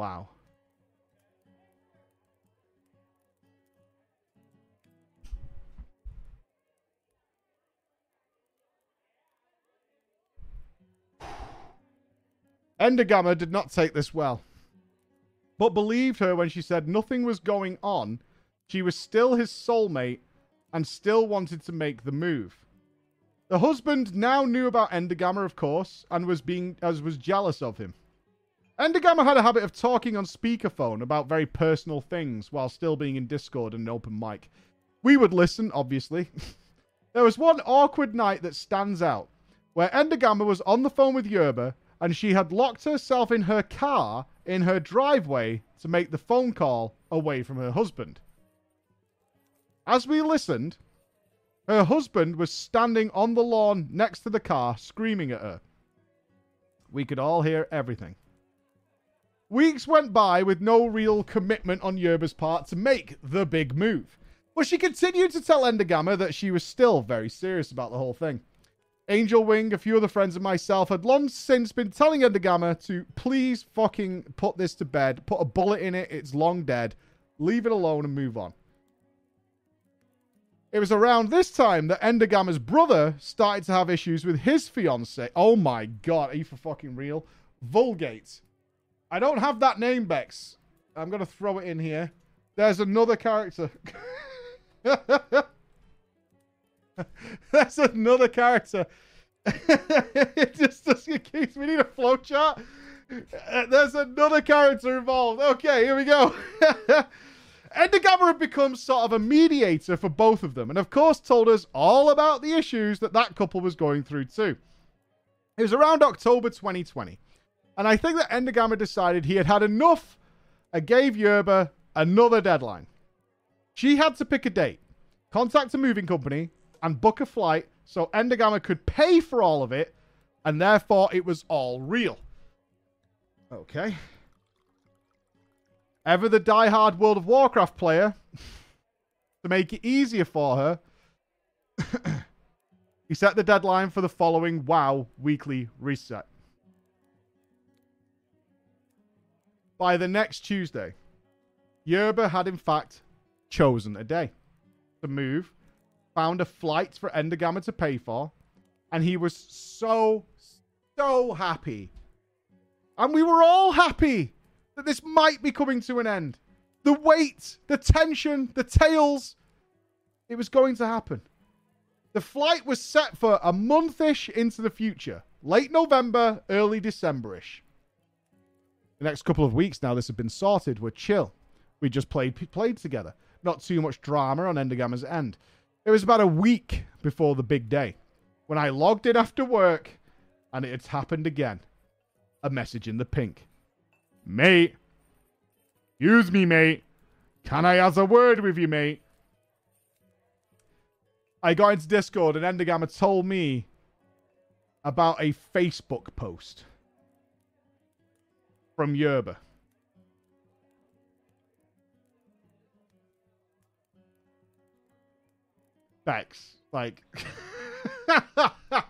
[0.00, 0.28] Wow.
[12.80, 14.40] Endergamma did not take this well,
[15.58, 18.22] but believed her when she said nothing was going on.
[18.68, 20.20] She was still his soulmate
[20.72, 22.58] and still wanted to make the move.
[23.48, 27.76] The husband now knew about Endergamma, of course, and was being as was jealous of
[27.76, 27.92] him.
[28.80, 33.16] Endergamma had a habit of talking on speakerphone about very personal things while still being
[33.16, 34.48] in Discord and an open mic.
[35.02, 36.30] We would listen, obviously.
[37.12, 39.28] there was one awkward night that stands out,
[39.74, 43.62] where Endergamma was on the phone with Yerba and she had locked herself in her
[43.62, 48.18] car in her driveway to make the phone call away from her husband.
[49.86, 50.78] As we listened,
[51.68, 55.60] her husband was standing on the lawn next to the car screaming at her.
[56.90, 58.14] We could all hear everything.
[59.50, 64.16] Weeks went by with no real commitment on Yerba's part to make the big move.
[64.54, 68.14] But she continued to tell Endergamma that she was still very serious about the whole
[68.14, 68.42] thing.
[69.08, 73.04] Angel Wing, a few other friends and myself had long since been telling Endergamma to
[73.16, 76.94] please fucking put this to bed, put a bullet in it, it's long dead,
[77.40, 78.52] leave it alone and move on.
[80.70, 85.28] It was around this time that Endergamma's brother started to have issues with his fiance.
[85.34, 87.26] Oh my god, are you for fucking real?
[87.62, 88.42] Vulgate.
[89.10, 90.56] I don't have that name, Bex.
[90.96, 92.12] I'm going to throw it in here.
[92.56, 93.70] There's another character.
[97.52, 98.86] That's another character.
[99.46, 102.62] it just, just in case we need a flowchart.
[103.48, 105.40] Uh, there's another character involved.
[105.40, 106.34] Okay, here we go.
[107.76, 111.48] Endergamma had become sort of a mediator for both of them, and of course told
[111.48, 114.56] us all about the issues that that couple was going through too.
[115.56, 117.18] It was around October 2020,
[117.76, 120.18] and I think that Endergamma decided he had had enough
[120.72, 122.86] and gave Yerba another deadline.
[123.74, 124.80] She had to pick a date,
[125.30, 126.50] contact a moving company,
[126.82, 129.94] and book a flight so Endergamma could pay for all of it,
[130.44, 132.18] and therefore it was all real.
[133.52, 133.96] Okay.
[136.06, 138.14] Ever the die-hard World of Warcraft player,
[139.42, 140.78] to make it easier for her,
[143.08, 146.26] he set the deadline for the following WoW weekly reset.
[149.80, 150.92] By the next Tuesday,
[151.84, 153.00] Yerba had in fact
[153.48, 154.30] chosen a day
[155.00, 155.54] to move,
[156.14, 158.30] found a flight for Endergamma to pay for,
[158.92, 160.26] and he was so,
[160.98, 161.88] so happy.
[162.98, 164.34] And we were all happy
[164.76, 166.36] that this might be coming to an end.
[166.84, 169.36] The wait, the tension, the tales,
[170.28, 171.22] it was going to happen.
[172.12, 177.62] The flight was set for a monthish into the future, late November, early Decemberish.
[179.00, 180.78] The next couple of weeks now, this had been sorted.
[180.78, 181.32] We're chill.
[181.80, 183.14] We just played played together.
[183.42, 185.38] Not too much drama on Endergamma's end.
[185.86, 187.96] It was about a week before the big day
[188.46, 189.98] when I logged in after work
[190.52, 191.60] and it had happened again.
[192.42, 193.48] A message in the pink.
[194.26, 194.74] Mate.
[195.98, 196.84] Use me, mate.
[197.44, 199.00] Can I have a word with you, mate?
[201.42, 203.66] I got into Discord and Endergamma told me
[204.84, 206.64] about a Facebook post
[208.80, 209.36] from Yerba.
[216.06, 217.02] Bex, like.
[218.16, 218.82] the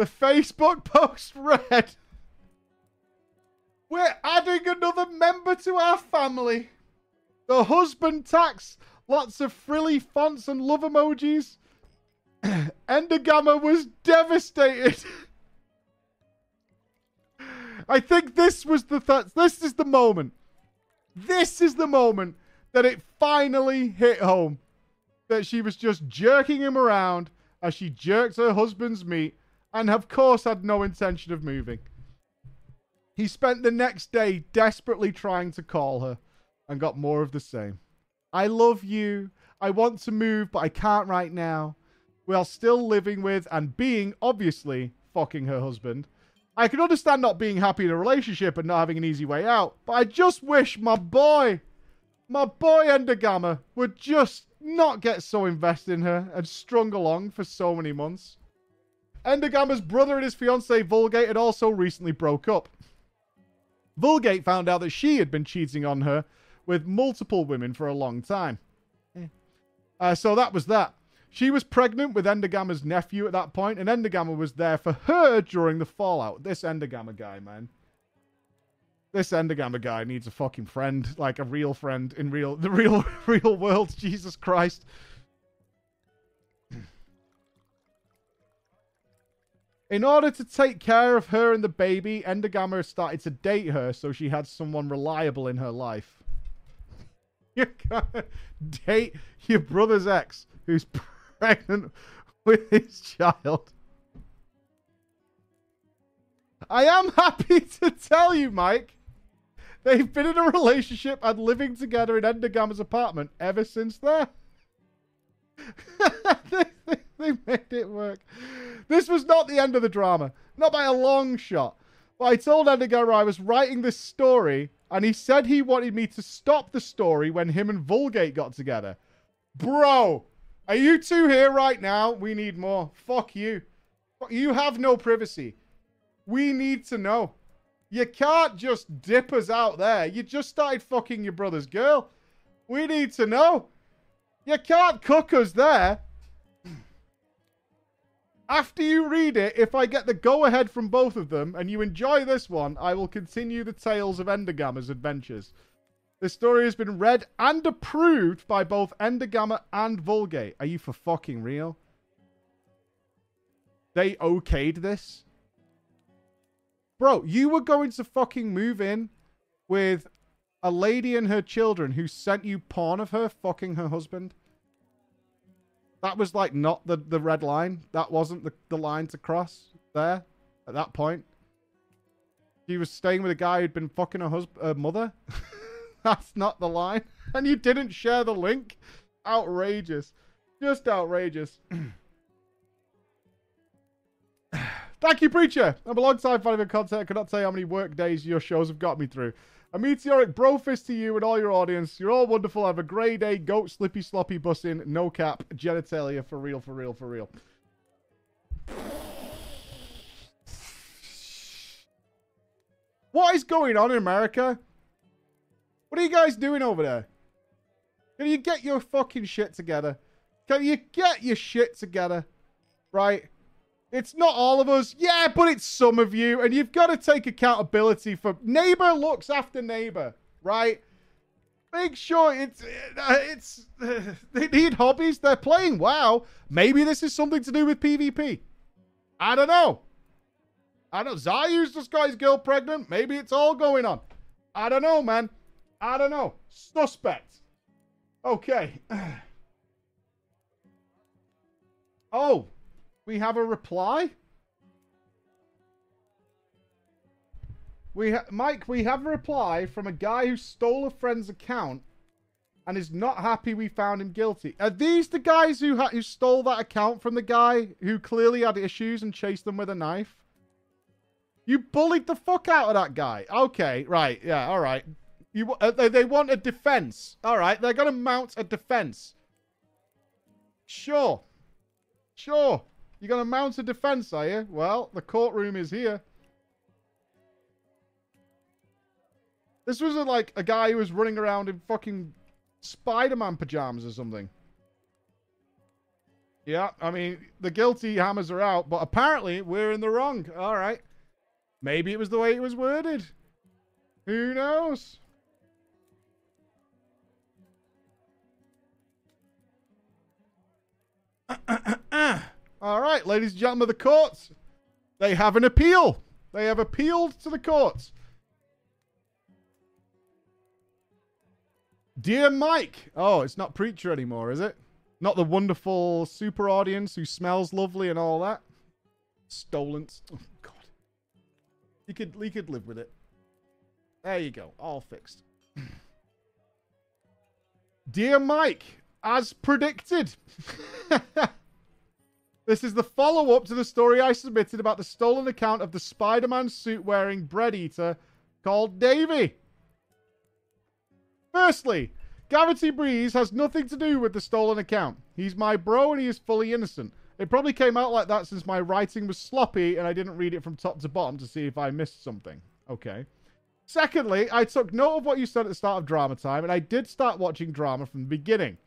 [0.00, 1.92] Facebook post read
[3.88, 6.70] We're adding another member to our family.
[7.46, 8.76] The husband tax.
[9.06, 11.58] Lots of frilly fonts and love emojis.
[12.88, 15.04] Endergamma was devastated.
[17.88, 20.32] I think this was the th- this is the moment.
[21.16, 22.36] This is the moment
[22.72, 24.58] that it finally hit home.
[25.28, 29.36] That she was just jerking him around as she jerked her husband's meat
[29.72, 31.78] and of course had no intention of moving.
[33.14, 36.18] He spent the next day desperately trying to call her
[36.68, 37.78] and got more of the same.
[38.32, 39.30] I love you.
[39.60, 41.74] I want to move, but I can't right now.
[42.26, 46.06] We are still living with and being, obviously, fucking her husband.
[46.58, 49.46] I can understand not being happy in a relationship and not having an easy way
[49.46, 51.60] out, but I just wish my boy,
[52.28, 57.44] my boy Endergamma, would just not get so invested in her and strung along for
[57.44, 58.38] so many months.
[59.24, 62.68] Endergamma's brother and his fiancee Vulgate had also recently broke up.
[63.96, 66.24] Vulgate found out that she had been cheating on her
[66.66, 68.58] with multiple women for a long time.
[70.00, 70.92] Uh, so that was that.
[71.30, 75.40] She was pregnant with Endergamma's nephew at that point, and Endergamma was there for her
[75.40, 76.42] during the fallout.
[76.42, 77.68] This Endergamma guy, man.
[79.12, 83.04] This Endergamma guy needs a fucking friend, like a real friend in real the real
[83.26, 83.94] real world.
[83.96, 84.84] Jesus Christ.
[89.90, 93.94] In order to take care of her and the baby, Endergamma started to date her
[93.94, 96.14] so she had someone reliable in her life.
[97.54, 98.28] You can't
[98.86, 99.16] date
[99.48, 100.86] your brother's ex who's
[101.38, 101.92] pregnant
[102.44, 103.72] with his child.
[106.70, 108.96] I am happy to tell you, Mike,
[109.84, 114.28] they've been in a relationship and living together in Endergamma's apartment ever since there.
[116.50, 118.20] they, they, they made it work.
[118.88, 121.76] This was not the end of the drama, not by a long shot.
[122.18, 126.06] But I told Endergamma I was writing this story and he said he wanted me
[126.08, 128.96] to stop the story when him and Vulgate got together.
[129.56, 130.24] Bro,
[130.68, 132.12] are you two here right now?
[132.12, 132.90] We need more.
[132.92, 133.62] Fuck you.
[134.30, 135.56] You have no privacy.
[136.26, 137.32] We need to know.
[137.90, 140.06] You can't just dip us out there.
[140.06, 142.10] You just started fucking your brother's girl.
[142.68, 143.68] We need to know.
[144.44, 146.00] You can't cook us there.
[148.50, 151.70] After you read it, if I get the go ahead from both of them and
[151.70, 155.52] you enjoy this one, I will continue the tales of Endergamma's adventures.
[156.20, 160.56] This story has been read and approved by both Endergamma and Vulgate.
[160.58, 161.76] Are you for fucking real?
[163.94, 165.24] They okayed this?
[166.98, 169.10] Bro, you were going to fucking move in
[169.68, 170.08] with
[170.60, 174.34] a lady and her children who sent you porn of her fucking her husband?
[176.02, 177.84] That was like not the, the red line.
[177.92, 180.24] That wasn't the, the line to cross there
[180.66, 181.24] at that point.
[182.68, 185.12] She was staying with a guy who'd been fucking her husband, her mother.
[186.08, 187.02] That's not the line.
[187.34, 188.78] And you didn't share the link.
[189.26, 190.14] Outrageous.
[190.58, 191.58] Just outrageous.
[195.02, 195.76] Thank you, Preacher.
[195.84, 197.02] I'm alongside long fan of your content.
[197.02, 199.34] I cannot tell you how many work days your shows have got me through.
[199.74, 202.00] A meteoric brofist to you and all your audience.
[202.00, 202.64] You're all wonderful.
[202.64, 203.36] Have a great day.
[203.36, 207.28] Goat, slippy, sloppy, bussing, no cap, genitalia, for real, for real, for real.
[213.12, 214.58] What is going on in America?
[215.88, 217.08] What are you guys doing over there?
[218.18, 219.98] Can you get your fucking shit together?
[220.48, 222.26] Can you get your shit together?
[222.92, 223.24] Right?
[223.90, 224.94] It's not all of us.
[224.98, 226.42] Yeah, but it's some of you.
[226.42, 230.82] And you've got to take accountability for neighbor looks after neighbor, right?
[231.72, 233.66] Make sure it's uh, it's
[234.32, 235.18] they need hobbies.
[235.18, 236.24] They're playing WoW.
[236.50, 238.40] Maybe this is something to do with PvP.
[239.20, 239.80] I don't know.
[240.92, 241.12] I don't.
[241.12, 241.32] Know.
[241.32, 242.88] Zayu's just got his girl pregnant.
[242.88, 244.00] Maybe it's all going on.
[244.54, 245.28] I don't know, man.
[245.80, 246.34] I don't know.
[246.48, 247.36] Suspect.
[248.24, 248.80] Okay.
[252.12, 252.46] oh,
[253.06, 254.10] we have a reply.
[257.94, 261.82] We Mike, we have a reply from a guy who stole a friend's account
[262.66, 264.54] and is not happy we found him guilty.
[264.60, 268.58] Are these the guys who who stole that account from the guy who clearly had
[268.58, 270.16] issues and chased them with a knife?
[271.46, 273.24] You bullied the fuck out of that guy.
[273.30, 274.84] Okay, right, yeah, all right.
[275.32, 277.16] You uh, they, they want a defense.
[277.22, 279.14] All right, they're gonna mount a defense.
[280.66, 281.20] Sure,
[282.14, 282.62] sure.
[283.00, 284.46] You're gonna mount a defense, are you?
[284.50, 286.00] Well, the courtroom is here.
[289.66, 292.14] This was a, like a guy who was running around in fucking
[292.62, 294.28] Spider-Man pajamas or something.
[296.46, 300.26] Yeah, I mean, the guilty hammers are out, but apparently we're in the wrong.
[300.38, 300.80] All right.
[301.60, 303.04] Maybe it was the way it was worded.
[304.06, 305.00] Who knows?
[312.62, 314.30] All right, ladies and gentlemen of the courts,
[314.98, 316.02] they have an appeal.
[316.32, 317.92] They have appealed to the courts.
[322.00, 322.90] Dear Mike.
[322.96, 324.56] Oh, it's not Preacher anymore, is it?
[325.00, 328.40] Not the wonderful super audience who smells lovely and all that.
[329.28, 329.86] Stolen.
[330.12, 330.54] Oh, God.
[331.86, 332.90] You could, you could live with it.
[334.02, 334.52] There you go.
[334.58, 335.22] All fixed.
[337.90, 338.64] Dear Mike,
[339.02, 340.14] as predicted.
[342.46, 345.72] this is the follow up to the story I submitted about the stolen account of
[345.72, 347.96] the Spider Man suit wearing bread eater
[348.42, 349.34] called Davy.
[351.32, 351.92] Firstly,
[352.30, 354.98] Gravity Breeze has nothing to do with the stolen account.
[355.16, 356.92] He's my bro and he is fully innocent.
[357.18, 360.34] It probably came out like that since my writing was sloppy and I didn't read
[360.34, 362.40] it from top to bottom to see if I missed something.
[362.70, 363.06] Okay.
[363.64, 366.52] Secondly, I took note of what you said at the start of drama time and
[366.52, 368.58] I did start watching drama from the beginning.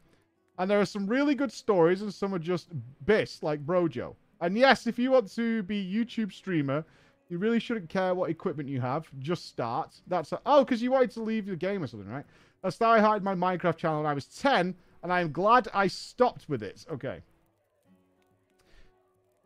[0.62, 2.70] And there are some really good stories and some are just
[3.08, 4.14] biss like Brojo.
[4.42, 6.86] And yes, if you want to be a YouTube streamer,
[7.30, 9.08] you really shouldn't care what equipment you have.
[9.18, 9.96] Just start.
[10.06, 12.26] That's a, oh, because you wanted to leave the game or something, right?
[12.62, 15.68] That's how I started my Minecraft channel when I was 10, and I am glad
[15.74, 16.86] I stopped with it.
[16.92, 17.24] Okay.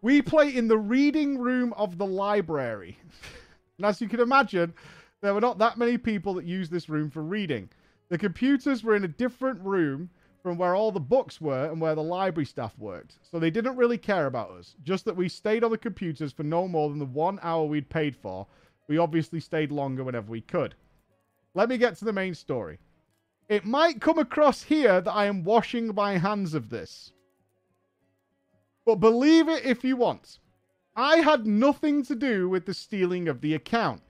[0.02, 3.00] We play in the reading room of the library.
[3.78, 4.74] and as you can imagine,
[5.22, 7.70] there were not that many people that used this room for reading.
[8.10, 10.10] The computers were in a different room
[10.46, 13.18] from where all the books were and where the library staff worked.
[13.24, 14.76] So they didn't really care about us.
[14.84, 17.90] Just that we stayed on the computers for no more than the one hour we'd
[17.90, 18.46] paid for.
[18.88, 20.76] We obviously stayed longer whenever we could.
[21.56, 22.78] Let me get to the main story.
[23.50, 27.12] It might come across here that I am washing my hands of this.
[28.86, 30.38] But believe it if you want.
[30.96, 34.04] I had nothing to do with the stealing of the account.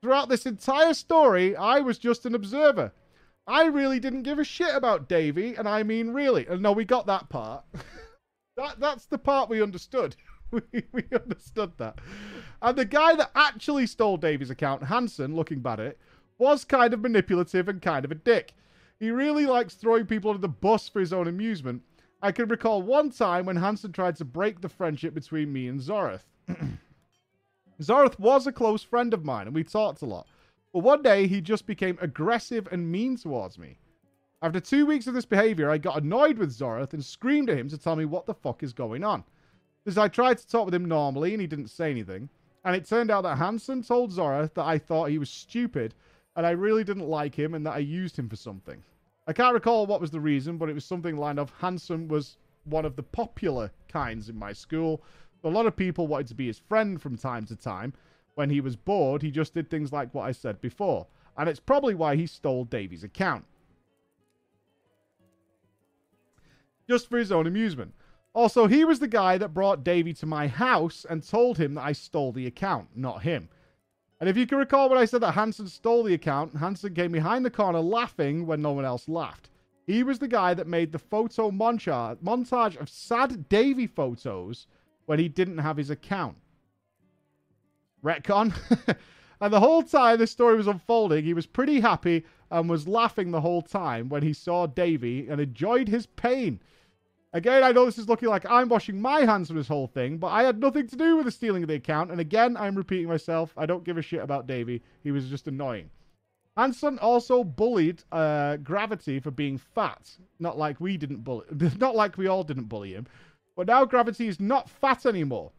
[0.00, 2.90] Throughout this entire story, I was just an observer.
[3.46, 6.46] I really didn't give a shit about Davy, and I mean really.
[6.46, 7.64] And no, we got that part.
[8.56, 10.16] that that's the part we understood.
[10.50, 11.98] we, we understood that.
[12.62, 15.98] And the guy that actually stole Davy's account, Hanson, looking back at it,
[16.38, 18.54] was kind of manipulative and kind of a dick.
[18.98, 21.82] He really likes throwing people under the bus for his own amusement.
[22.22, 25.80] I can recall one time when Hanson tried to break the friendship between me and
[25.80, 26.24] Zorath.
[27.82, 30.26] Zorath was a close friend of mine, and we talked a lot.
[30.74, 33.78] But one day, he just became aggressive and mean towards me.
[34.42, 37.68] After two weeks of this behavior, I got annoyed with Zorath and screamed at him
[37.68, 39.22] to tell me what the fuck is going on.
[39.86, 42.28] As I tried to talk with him normally, and he didn't say anything.
[42.64, 45.94] And it turned out that Hanson told Zorath that I thought he was stupid
[46.34, 48.82] and I really didn't like him and that I used him for something.
[49.28, 52.36] I can't recall what was the reason, but it was something line of Hanson was
[52.64, 55.02] one of the popular kinds in my school.
[55.44, 57.92] A lot of people wanted to be his friend from time to time.
[58.34, 61.06] When he was bored, he just did things like what I said before.
[61.36, 63.44] And it's probably why he stole Davy's account.
[66.88, 67.94] Just for his own amusement.
[68.34, 71.84] Also, he was the guy that brought Davy to my house and told him that
[71.84, 73.48] I stole the account, not him.
[74.20, 77.12] And if you can recall when I said that Hanson stole the account, Hanson came
[77.12, 79.50] behind the corner laughing when no one else laughed.
[79.86, 84.66] He was the guy that made the photo montage, montage of sad Davy photos
[85.06, 86.36] when he didn't have his account.
[88.04, 88.54] Retcon.
[89.40, 93.30] and the whole time this story was unfolding, he was pretty happy and was laughing
[93.30, 96.60] the whole time when he saw Davy and enjoyed his pain.
[97.32, 100.18] Again, I know this is looking like I'm washing my hands of this whole thing,
[100.18, 102.12] but I had nothing to do with the stealing of the account.
[102.12, 103.52] And again, I'm repeating myself.
[103.56, 104.82] I don't give a shit about Davy.
[105.02, 105.90] He was just annoying.
[106.56, 110.08] Hanson also bullied uh, Gravity for being fat.
[110.38, 111.46] Not like we didn't bully,
[111.80, 113.08] not like we all didn't bully him.
[113.56, 115.50] But now Gravity is not fat anymore.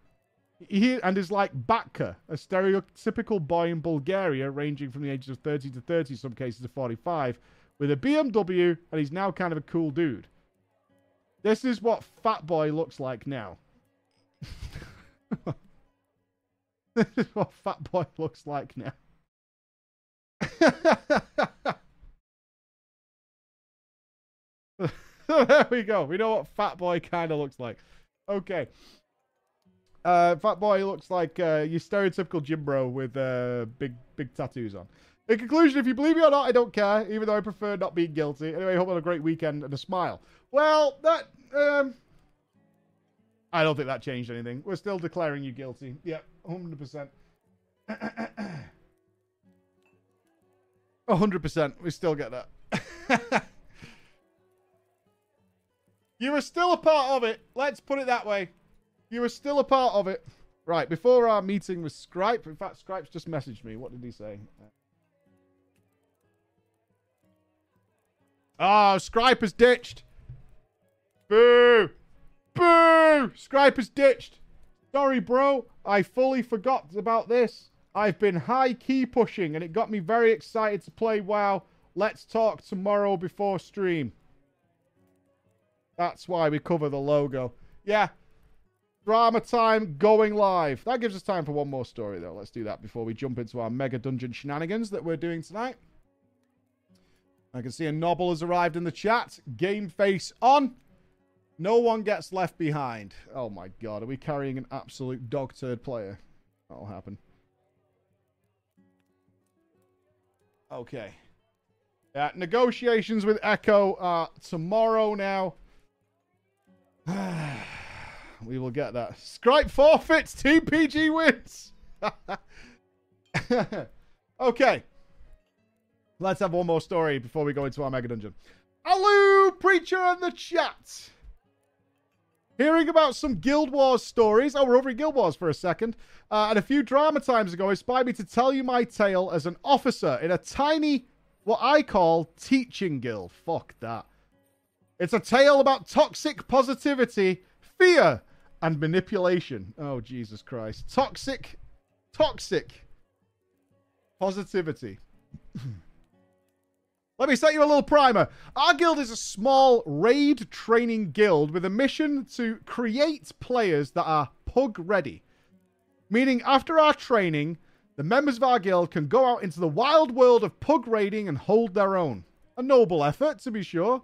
[0.70, 5.40] He and is like Batka, a stereotypical boy in Bulgaria, ranging from the ages of
[5.40, 7.40] 30 to 30, some cases to 45,
[7.80, 10.28] with a BMW, and he's now kind of a cool dude.
[11.44, 13.58] This is what Fat Boy looks like now.
[16.96, 18.94] this is what Fat Boy looks like now.
[25.28, 26.04] there we go.
[26.04, 27.78] We know what Fat Boy kind of looks like.
[28.28, 28.68] Okay.
[30.06, 34.76] Uh, Fat Boy looks like uh, your stereotypical gym bro with uh, big big tattoos
[34.76, 34.88] on.
[35.28, 37.76] In conclusion, if you believe me or not, I don't care, even though I prefer
[37.76, 38.54] not being guilty.
[38.54, 40.22] Anyway, hope you have a great weekend and a smile.
[40.52, 41.24] Well, that,
[41.58, 41.96] um,
[43.52, 44.62] I don't think that changed anything.
[44.64, 45.96] We're still declaring you guilty.
[46.04, 47.08] Yep, 100%.
[51.10, 51.74] 100%.
[51.82, 53.48] We still get that.
[56.20, 57.42] you were still a part of it.
[57.56, 58.50] Let's put it that way.
[59.16, 60.28] You were still a part of it.
[60.66, 63.78] Right, before our meeting with Scripe, in fact, Scripe's just messaged me.
[63.78, 64.40] What did he say?
[68.60, 70.04] Oh, Scripe has ditched.
[71.30, 71.92] Boo!
[72.56, 73.32] Boo!
[73.38, 74.40] Scripe has ditched.
[74.92, 75.66] Sorry, bro.
[75.86, 77.70] I fully forgot about this.
[77.96, 81.64] I've been high key pushing and it got me very excited to play WoW.
[81.96, 84.12] Let's talk tomorrow before stream.
[85.98, 87.54] That's why we cover the logo.
[87.86, 88.10] Yeah.
[89.06, 90.84] Drama time going live.
[90.84, 92.34] That gives us time for one more story, though.
[92.34, 95.76] Let's do that before we jump into our Mega Dungeon shenanigans that we're doing tonight.
[97.54, 99.40] I can see a Nobble has arrived in the chat.
[99.58, 100.74] Game face on.
[101.60, 103.14] No one gets left behind.
[103.34, 106.20] Oh my god, are we carrying an absolute dog turd player?
[106.68, 107.18] That'll happen.
[110.72, 111.12] Okay.
[112.16, 115.54] Yeah, negotiations with Echo are tomorrow now.
[118.46, 119.20] we will get that.
[119.20, 121.74] Scripe forfeits, TPG wins.
[124.40, 124.84] okay.
[126.20, 128.34] Let's have one more story before we go into our Mega Dungeon.
[128.84, 131.10] Hello, Preacher in the chat.
[132.58, 134.56] Hearing about some Guild Wars stories.
[134.56, 135.98] Oh, we're over Guild Wars for a second.
[136.32, 139.46] Uh, and a few drama times ago, inspired me to tell you my tale as
[139.46, 141.06] an officer in a tiny,
[141.44, 143.34] what I call teaching guild.
[143.34, 144.06] Fuck that.
[145.00, 147.44] It's a tale about toxic positivity,
[147.80, 148.22] fear,
[148.62, 149.74] and manipulation.
[149.78, 150.92] Oh, Jesus Christ.
[150.92, 151.60] Toxic,
[152.14, 152.86] toxic
[154.20, 155.00] positivity.
[157.18, 158.28] Let me set you a little primer.
[158.56, 164.04] Our guild is a small raid training guild with a mission to create players that
[164.04, 165.24] are pug ready.
[166.10, 167.58] Meaning, after our training,
[167.96, 171.30] the members of our guild can go out into the wild world of pug raiding
[171.30, 172.26] and hold their own.
[172.58, 174.02] A noble effort, to be sure.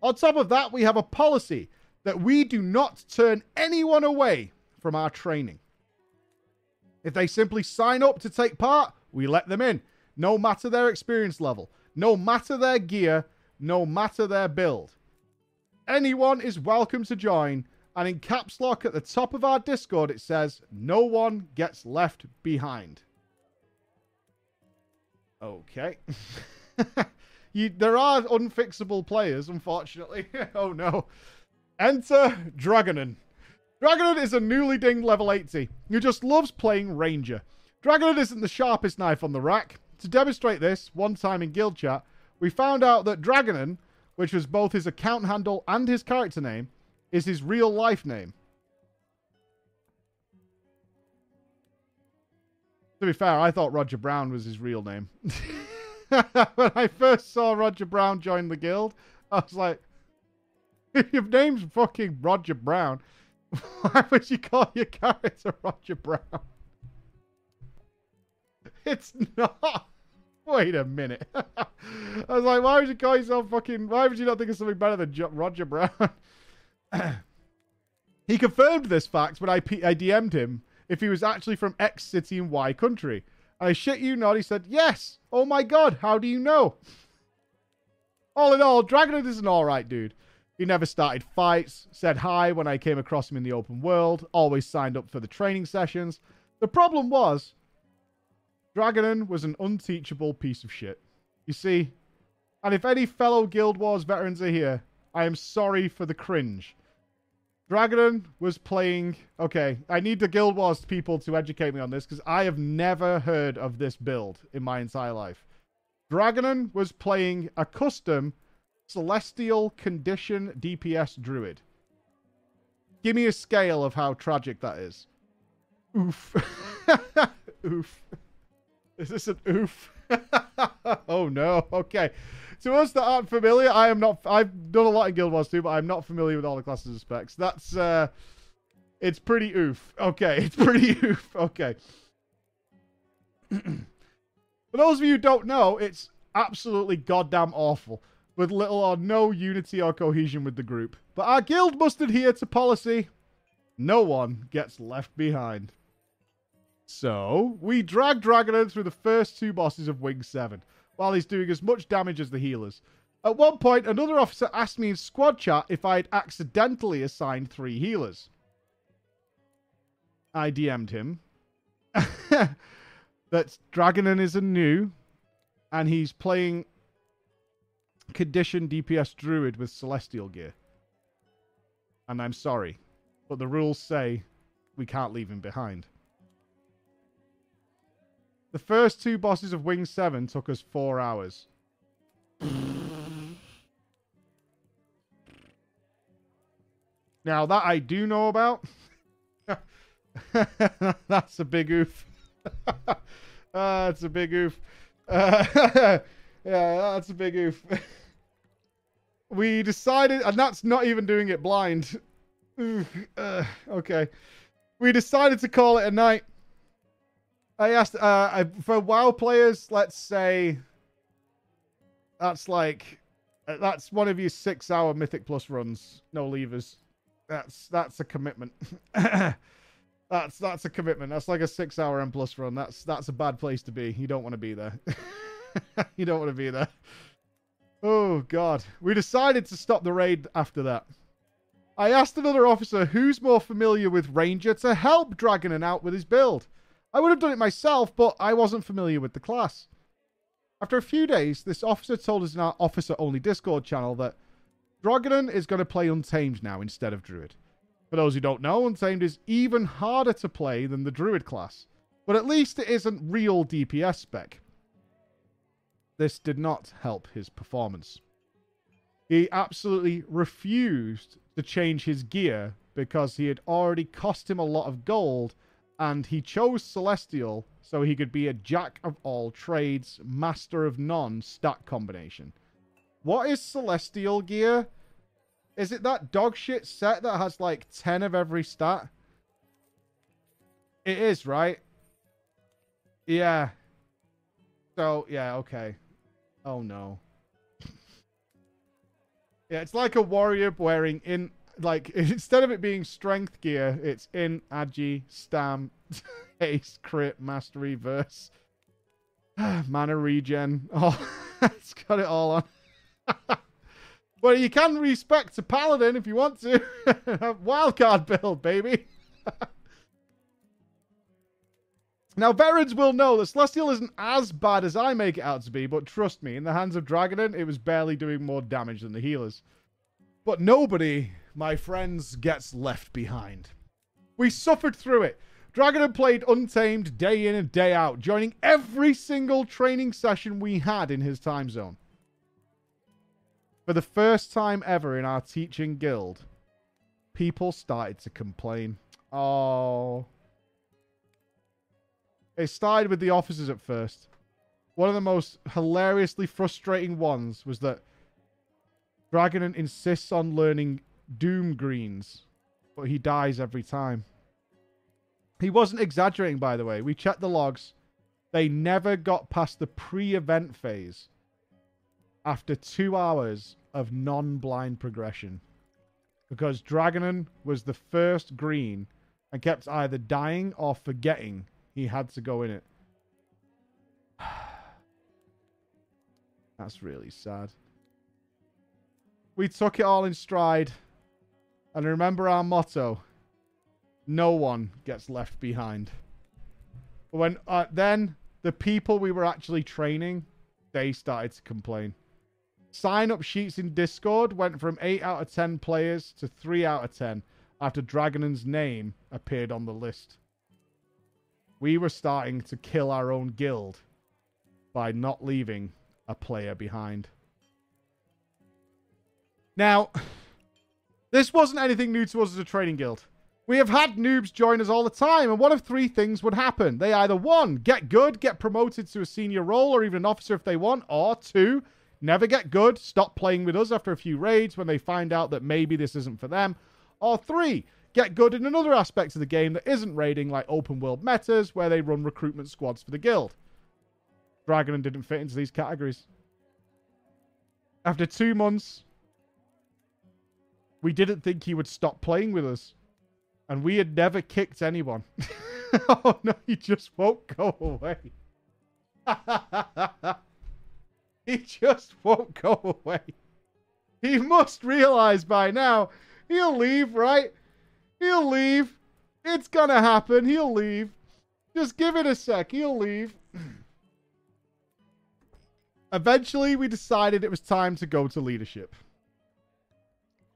[0.00, 1.68] On top of that, we have a policy
[2.04, 5.58] that we do not turn anyone away from our training.
[7.04, 9.82] If they simply sign up to take part, we let them in,
[10.16, 13.26] no matter their experience level no matter their gear,
[13.58, 14.92] no matter their build.
[15.88, 20.10] Anyone is welcome to join, and in caps lock at the top of our Discord,
[20.10, 23.02] it says, No one gets left behind.
[25.42, 25.98] Okay.
[27.52, 30.26] you, there are unfixable players, unfortunately.
[30.54, 31.06] oh no.
[31.78, 33.16] Enter Dragonon.
[33.82, 37.42] Dragonon is a newly dinged level 80 who just loves playing Ranger.
[37.82, 41.76] Dragonon isn't the sharpest knife on the rack, to demonstrate this, one time in guild
[41.76, 42.04] chat,
[42.40, 43.78] we found out that Dragonon,
[44.16, 46.68] which was both his account handle and his character name,
[47.12, 48.34] is his real life name.
[52.98, 55.08] To be fair, I thought Roger Brown was his real name.
[56.08, 58.94] when I first saw Roger Brown join the guild,
[59.30, 59.80] I was like,
[60.94, 63.00] if your name's fucking Roger Brown,
[63.82, 66.20] why would you call your character Roger Brown?
[68.84, 69.86] It's not.
[70.44, 71.28] Wait a minute.
[71.36, 71.66] I
[72.28, 73.88] was like, why would you call yourself fucking.
[73.88, 75.90] Why would you not think of something better than Roger Brown?
[78.26, 81.76] he confirmed this fact when I, P- I DM'd him if he was actually from
[81.78, 83.22] X city and Y country.
[83.60, 85.18] And I shit you not, he said, yes.
[85.32, 86.74] Oh my god, how do you know?
[88.34, 90.14] All in all, Dragon is an alright dude.
[90.62, 94.28] He never started fights, said hi when I came across him in the open world,
[94.30, 96.20] always signed up for the training sessions.
[96.60, 97.54] The problem was,
[98.76, 101.00] Dragonon was an unteachable piece of shit.
[101.46, 101.90] You see,
[102.62, 106.76] and if any fellow Guild Wars veterans are here, I am sorry for the cringe.
[107.68, 109.16] Dragonon was playing.
[109.40, 112.58] Okay, I need the Guild Wars people to educate me on this because I have
[112.58, 115.44] never heard of this build in my entire life.
[116.08, 118.32] Dragonon was playing a custom
[118.92, 121.60] Celestial Condition DPS Druid.
[123.02, 125.06] Give me a scale of how tragic that is.
[125.96, 126.36] Oof.
[127.66, 128.02] oof.
[128.98, 129.92] Is this an oof?
[131.08, 131.66] oh no.
[131.72, 132.10] Okay.
[132.62, 134.20] To us that aren't familiar, I am not.
[134.24, 136.62] I've done a lot in Guild Wars 2, but I'm not familiar with all the
[136.62, 137.34] classes and specs.
[137.34, 138.08] That's uh,
[139.00, 139.92] it's pretty oof.
[139.98, 141.34] Okay, it's pretty oof.
[141.34, 141.74] Okay.
[143.50, 148.02] For those of you who don't know, it's absolutely goddamn awful,
[148.36, 150.96] with little or no unity or cohesion with the group.
[151.14, 153.08] But our guild must adhere to policy.
[153.76, 155.72] No one gets left behind.
[156.86, 160.62] So, we drag Dragonon through the first two bosses of Wing 7,
[160.96, 162.82] while he's doing as much damage as the healers.
[163.24, 167.50] At one point, another officer asked me in squad chat if I had accidentally assigned
[167.50, 168.28] three healers.
[170.34, 171.20] I DM'd him
[171.94, 174.90] that Dragonon is a new,
[175.70, 176.64] and he's playing
[178.12, 180.54] condition DPS Druid with Celestial gear.
[182.08, 182.78] And I'm sorry,
[183.28, 184.22] but the rules say
[184.76, 185.86] we can't leave him behind.
[188.52, 191.46] The first two bosses of Wing 7 took us four hours.
[197.24, 198.64] Now, that I do know about.
[201.08, 202.04] that's a big oof.
[203.52, 204.60] that's a big oof.
[205.08, 205.44] Uh,
[206.44, 207.64] yeah, that's a big oof.
[209.32, 211.98] We decided, and that's not even doing it blind.
[213.16, 214.06] Uh, okay.
[214.78, 216.22] We decided to call it a night.
[217.58, 219.68] I asked uh, for WoW players.
[219.70, 220.58] Let's say
[222.20, 222.98] that's like
[223.48, 226.76] uh, that's one of your six-hour Mythic Plus runs, no levers.
[227.28, 228.52] That's that's a commitment.
[228.94, 231.10] that's that's a commitment.
[231.10, 232.54] That's like a six-hour M plus run.
[232.54, 233.94] That's that's a bad place to be.
[233.98, 234.78] You don't want to be there.
[235.96, 236.68] you don't want to be there.
[237.82, 240.86] Oh God, we decided to stop the raid after that.
[241.76, 246.04] I asked another officer who's more familiar with Ranger to help Dragonon out with his
[246.04, 246.46] build.
[246.94, 249.66] I would have done it myself, but I wasn't familiar with the class.
[250.60, 254.14] After a few days, this officer told us in our officer only Discord channel that
[254.84, 257.34] Dragonon is going to play Untamed now instead of Druid.
[257.90, 261.66] For those who don't know, Untamed is even harder to play than the Druid class,
[262.06, 264.38] but at least it isn't real DPS spec.
[266.02, 268.00] This did not help his performance.
[269.08, 274.66] He absolutely refused to change his gear because he had already cost him a lot
[274.66, 275.36] of gold
[275.78, 280.76] and he chose Celestial so he could be a jack of all trades, master of
[280.76, 282.32] none stat combination.
[283.04, 284.66] What is Celestial gear?
[285.56, 288.88] Is it that dog shit set that has like 10 of every stat?
[290.84, 291.60] It is, right?
[293.06, 293.50] Yeah.
[294.74, 295.76] So, yeah, okay.
[296.44, 296.98] Oh no.
[299.50, 301.30] yeah, it's like a warrior wearing in
[301.60, 305.70] like instead of it being strength gear, it's in agi, stam,
[306.40, 308.30] haste, crit, mastery, verse,
[309.68, 310.68] mana regen.
[310.72, 310.98] Oh,
[311.42, 312.44] it's got it all on.
[314.22, 316.60] well, you can respect a paladin if you want to.
[317.44, 318.86] Wildcard build, baby.
[322.16, 325.50] Now, veterans will know that Celestial isn't as bad as I make it out to
[325.50, 328.82] be, but trust me, in the hands of Dragonon, it was barely doing more damage
[328.82, 329.42] than the healers.
[330.24, 333.50] But nobody my friends, gets left behind.
[334.16, 335.20] We suffered through it.
[335.54, 340.90] Dragonon played Untamed day in and day out, joining every single training session we had
[340.90, 341.76] in his time zone.
[343.66, 346.24] For the first time ever in our teaching guild,
[347.12, 348.78] people started to complain.
[349.12, 350.06] Oh.
[352.36, 354.08] It started with the officers at first.
[354.74, 357.82] one of the most hilariously frustrating ones was that
[359.12, 360.80] Dragonon insists on learning
[361.18, 362.22] Dhuum Greens,
[362.74, 364.04] but he dies every time.
[365.40, 366.80] He wasn't exaggerating, by the way.
[366.80, 367.74] We checked the logs.
[368.30, 371.08] They never got past the pre event phase
[372.24, 375.40] after two hours of non blind progression.
[376.30, 378.86] Because Dragonon was the first green
[379.32, 382.64] and kept either dying or forgetting he had to go in it.
[386.58, 387.50] That's really sad.
[389.36, 390.70] We took it all in stride.
[391.74, 393.00] And remember our motto
[394.06, 395.90] no one gets left behind.
[397.10, 400.26] When uh, then the people we were actually training,
[400.72, 401.94] they started to complain.
[402.72, 406.84] Sign up sheets in Discord went from 8 out of 10 players to 3 out
[406.84, 407.22] of 10
[407.60, 410.16] after Dragonon's name appeared on the list.
[411.62, 413.78] We were starting to kill our own guild
[414.72, 415.70] by not leaving
[416.08, 417.06] a player behind.
[419.56, 419.90] Now,
[421.12, 423.06] this wasn't anything new to us as a trading guild.
[423.46, 426.34] We have had noobs join us all the time, and one of three things would
[426.34, 426.78] happen.
[426.78, 430.34] They either one, get good, get promoted to a senior role or even an officer
[430.34, 431.62] if they want, or two,
[432.00, 435.30] never get good, stop playing with us after a few raids when they find out
[435.30, 436.56] that maybe this isn't for them,
[436.98, 440.80] or three, get good in another aspect of the game that isn't raiding, like open
[440.80, 443.34] world metas, where they run recruitment squads for the guild.
[444.46, 446.06] Dragon didn't fit into these categories.
[447.84, 448.84] After two months,
[450.82, 452.74] we didn't think he would stop playing with us.
[453.48, 455.04] And we had never kicked anyone.
[455.88, 457.96] oh no, he just won't go away.
[461.26, 463.00] he just won't go away.
[464.00, 465.90] He must realize by now
[466.28, 467.32] he'll leave, right?
[468.02, 468.76] He'll leave.
[469.24, 470.24] It's gonna happen.
[470.24, 470.90] He'll leave.
[471.54, 472.50] Just give it a sec.
[472.50, 473.14] He'll leave.
[475.92, 478.74] Eventually, we decided it was time to go to leadership.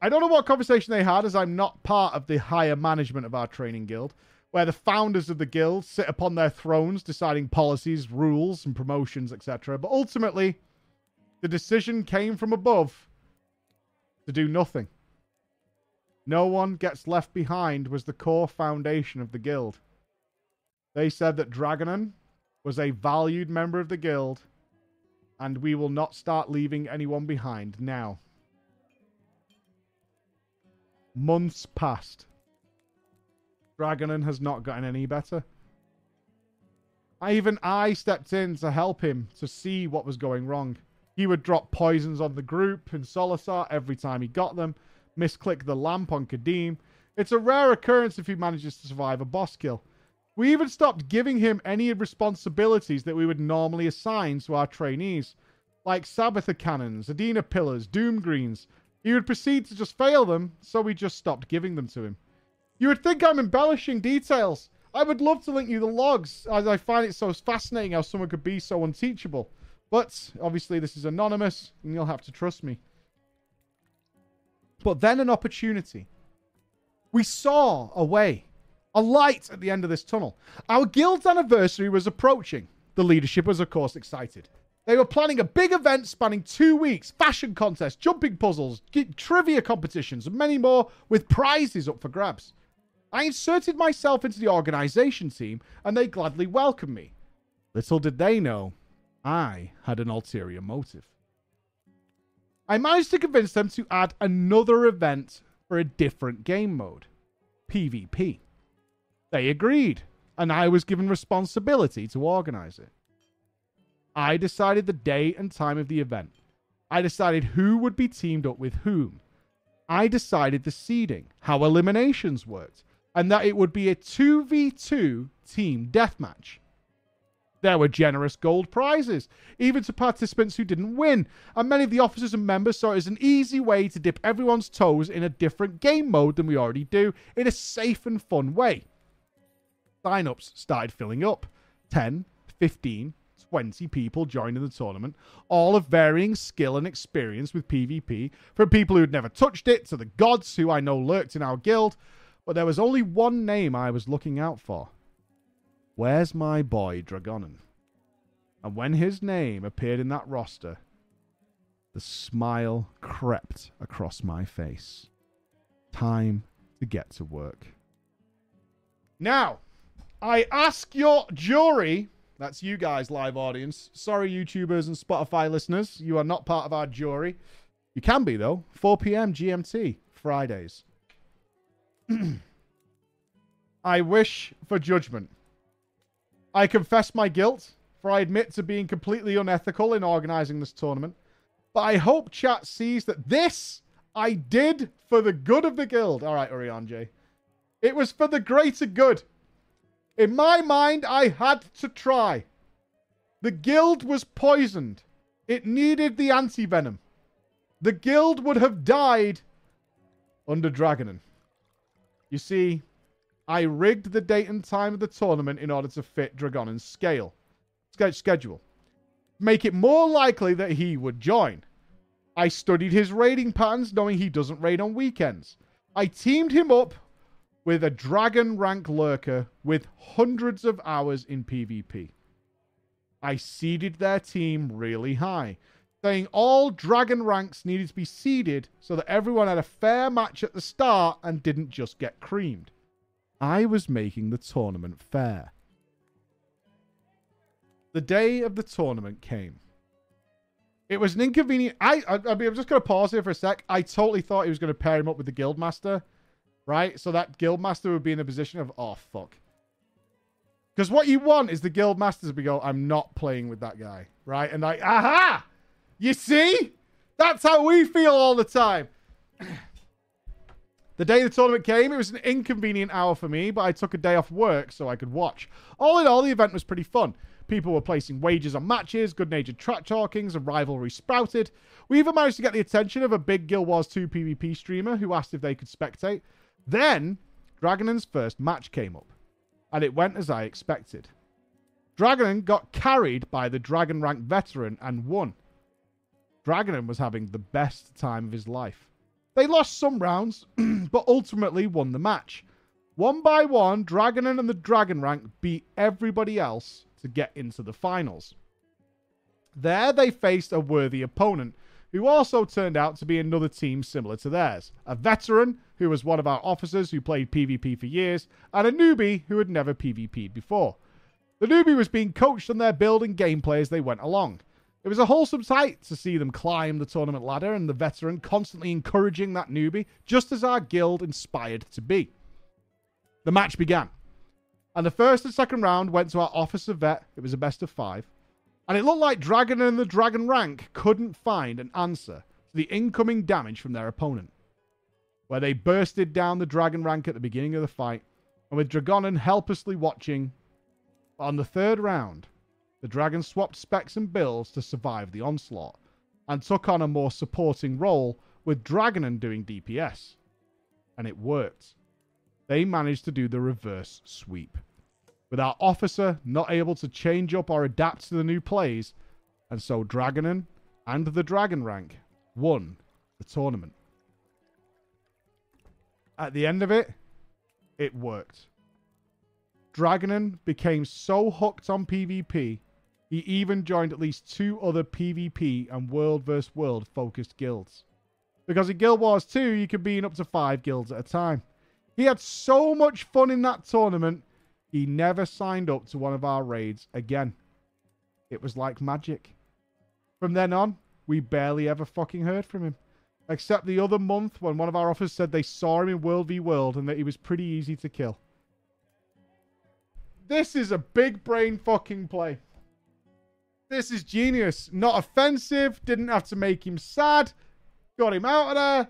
[0.01, 3.27] I don't know what conversation they had, as I'm not part of the higher management
[3.27, 4.15] of our training guild,
[4.53, 9.33] where the founders of the guild sit upon their thrones deciding policies, rules, and promotions,
[9.33, 9.79] etc.
[9.79, 10.57] But ultimately,
[11.41, 13.09] the decision came from above
[14.27, 14.87] to do nothing.
[16.27, 19.79] No one gets left behind was the core foundation of the guild.
[20.95, 22.13] They said that Dragonon
[22.65, 24.43] was a valued member of the guild,
[25.39, 28.19] and we will not start leaving anyone behind now.
[31.15, 32.27] Months passed.
[33.79, 35.45] Dragonon has not gotten any better.
[37.21, 40.77] I, even I stepped in to help him to see what was going wrong.
[41.15, 44.75] He would drop poisons on the group in Slothasor every time he got them,
[45.19, 46.79] misclick the lamp on Qadim.
[47.17, 49.83] It's a rare occurrence if he manages to survive a boss kill.
[50.37, 55.35] We even stopped giving him any responsibilities that we would normally assign to our trainees,
[55.85, 58.67] like Sabetha cannons, Adina pillars, Dhuum greens,
[59.07, 62.17] he would proceed to just fail them, so we just stopped giving them to him.
[62.79, 64.69] You would think I'm embellishing details.
[64.93, 68.01] I would love to link you the logs, as I find it so fascinating how
[68.01, 69.49] someone could be so unteachable.
[69.91, 72.81] But, obviously, this is anonymous, and you'll have to trust me.
[74.83, 76.07] But then an opportunity.
[77.13, 78.45] We saw a way,
[78.95, 80.37] a light at the end of this tunnel.
[80.69, 82.69] Our guild's anniversary was approaching.
[82.95, 84.49] The leadership was, of course, excited.
[84.87, 88.83] They were planning a big event spanning two weeks, fashion contests, jumping puzzles,
[89.17, 92.53] trivia competitions, and many more with prizes up for grabs.
[93.13, 97.15] I inserted myself into the organization team, and they gladly welcomed me.
[97.75, 98.75] Little did they know,
[99.25, 101.07] I had an ulterior motive.
[102.69, 107.07] I managed to convince them to add another event for a different game mode
[107.71, 108.41] PvP.
[109.31, 110.03] They agreed,
[110.39, 112.91] and I was given responsibility to organize it.
[114.15, 116.31] I decided the day and time of the event.
[116.91, 119.21] I decided who would be teamed up with whom.
[119.89, 122.83] I decided the seeding, how eliminations worked,
[123.15, 126.59] and that it would be a 2v2 team deathmatch.
[127.63, 129.29] There were generous gold prizes,
[129.59, 132.99] even to participants who didn't win, and many of the officers and members saw it
[132.99, 136.57] as an easy way to dip everyone's toes in a different game mode than we
[136.57, 138.85] already do, in a safe and fun way.
[140.03, 141.47] Sign-ups started filling up
[141.91, 142.27] 10,
[142.59, 143.15] 15,
[143.49, 145.17] 20 people joining the tournament,
[145.49, 149.97] all of varying skill and experience with PvP, from people who'd never touched it to
[149.97, 151.97] the gods who I know lurked in our guild.
[152.45, 154.91] But there was only one name I was looking out for.
[155.97, 157.57] Where's my boy Dragonon?
[158.63, 160.79] And when his name appeared in that roster,
[161.95, 165.07] the smile crept across my face.
[165.93, 166.45] Time
[166.81, 167.69] to get to work.
[169.19, 169.61] Now,
[170.21, 173.89] I ask your jury That's you guys, live audience.
[173.95, 175.99] Sorry, YouTubers and Spotify listeners.
[176.01, 177.37] You are not part of our jury.
[177.95, 178.63] You can be, though.
[178.73, 179.33] 4 p.m.
[179.33, 180.85] GMT, Fridays.
[183.85, 185.31] I wish for judgment.
[186.57, 191.15] I confess my guilt, for I admit to being completely unethical in organizing this tournament.
[191.75, 193.83] But I hope chat sees that this
[194.15, 196.23] I did for the good of the guild.
[196.23, 196.89] All right, Urian
[197.83, 199.23] It was for the greater good.
[200.17, 202.47] In my mind, I had to try.
[203.43, 205.03] The guild was poisoned.
[205.47, 206.99] It needed the anti-venom.
[207.83, 209.43] The guild would have died
[210.49, 211.19] under Dragonon.
[212.31, 212.81] You see,
[213.49, 217.35] I rigged the date and time of the tournament in order to fit Dragonon's scale
[218.11, 218.61] schedule.
[219.41, 221.65] Make it more likely that he would join.
[222.37, 225.57] I studied his raiding patterns, knowing he doesn't raid on weekends.
[225.95, 226.95] I teamed him up
[227.65, 232.11] with a dragon rank lurker with hundreds of hours in PvP.
[233.23, 235.57] I seeded their team really high,
[236.05, 240.45] saying all dragon ranks needed to be seeded so that everyone had a fair match
[240.45, 242.71] at the start and didn't just get creamed.
[243.41, 245.53] I was making the tournament fair.
[247.93, 249.61] The day of the tournament came.
[250.89, 251.77] It was an inconvenient.
[251.81, 253.65] I, I, I mean, I'm just going to pause here for a sec.
[253.69, 256.03] I totally thought he was going to pair him up with the Guildmaster,
[256.67, 256.99] right?
[257.01, 259.37] So that Guildmaster would be in a position of, oh, fuck.
[260.75, 264.09] Because what you want is the Guildmasters be go, I'm not playing with that guy,
[264.27, 264.53] right?
[264.53, 265.45] And like, aha!
[265.99, 266.73] You see?
[267.17, 268.89] That's how we feel all the time.
[270.97, 273.95] The day the tournament came, it was an inconvenient hour for me, but I took
[273.95, 275.49] a day off work so I could watch.
[275.79, 277.15] All in all, the event was pretty fun.
[277.49, 281.51] People were placing wagers on matches, good natured track talkings, and rivalry sprouted.
[281.89, 284.97] We even managed to get the attention of a big Guild Wars 2 PvP streamer
[284.97, 286.23] who asked if they could spectate.
[286.67, 287.19] Then,
[287.63, 289.13] Dragonon's first match came up,
[289.73, 291.09] and it went as I expected.
[291.97, 295.35] Dragonon got carried by the Dragon Rank veteran and won.
[296.45, 298.89] Dragonon was having the best time of his life.
[299.37, 302.43] They lost some rounds, but ultimately won the match.
[302.95, 307.75] One by one, Dragonon and the Dragon Rank beat everybody else to get into the
[307.75, 308.35] finals.
[309.55, 311.55] There, they faced a worthy opponent
[311.93, 314.73] who also turned out to be another team similar to theirs.
[314.87, 318.73] A veteran, who was one of our officers who played PvP for years, and a
[318.73, 320.77] newbie who had never PvP'd before.
[321.41, 324.41] The newbie was being coached on their build and gameplay as they went along.
[324.87, 328.21] It was a wholesome sight to see them climb the tournament ladder and the veteran
[328.21, 332.13] constantly encouraging that newbie, just as our guild inspired to be.
[333.25, 333.91] The match began.
[334.77, 337.03] And the first and second round went to our officer vet.
[337.17, 338.07] It was a best of five.
[338.69, 342.23] And it looked like Dragon and the Dragon rank couldn't find an answer
[342.53, 344.33] to the incoming damage from their opponent.
[345.27, 348.05] Where they bursted down the Dragon rank at the beginning of the fight,
[348.53, 350.31] and with Dragonon helplessly watching.
[351.19, 352.29] On the third round,
[352.87, 355.77] the Dragon swapped specs and builds to survive the onslaught,
[356.29, 360.15] and took on a more supporting role with Dragonon doing DPS.
[360.97, 361.75] And it worked.
[362.47, 364.57] They managed to do the reverse sweep
[365.33, 368.95] with our officer not able to change up or adapt to the new plays,
[369.51, 370.45] and so Dragonon
[370.87, 371.99] and the Dragon rank
[372.37, 372.77] won
[373.19, 373.73] the tournament.
[376.21, 376.93] At the end of it,
[377.79, 378.47] it worked.
[379.75, 382.61] Dragonon became so hooked on PvP,
[383.09, 386.55] he even joined at least two other PvP and world vs.
[386.55, 387.85] world focused guilds.
[388.47, 391.03] Because in Guild Wars 2, you could be in up to five guilds at a
[391.03, 391.43] time.
[391.97, 394.23] He had so much fun in that tournament,
[394.71, 397.35] he never signed up to one of our raids again.
[398.31, 399.35] It was like magic.
[400.21, 400.77] From then on,
[401.07, 402.77] we barely ever fucking heard from him.
[403.29, 406.29] Except the other month when one of our officers said they saw him in World
[406.29, 408.19] v World and that he was pretty easy to kill.
[410.29, 412.39] This is a big brain fucking play.
[413.69, 414.71] This is genius.
[414.73, 415.81] Not offensive.
[415.85, 417.33] Didn't have to make him sad.
[417.99, 418.89] Got him out of there.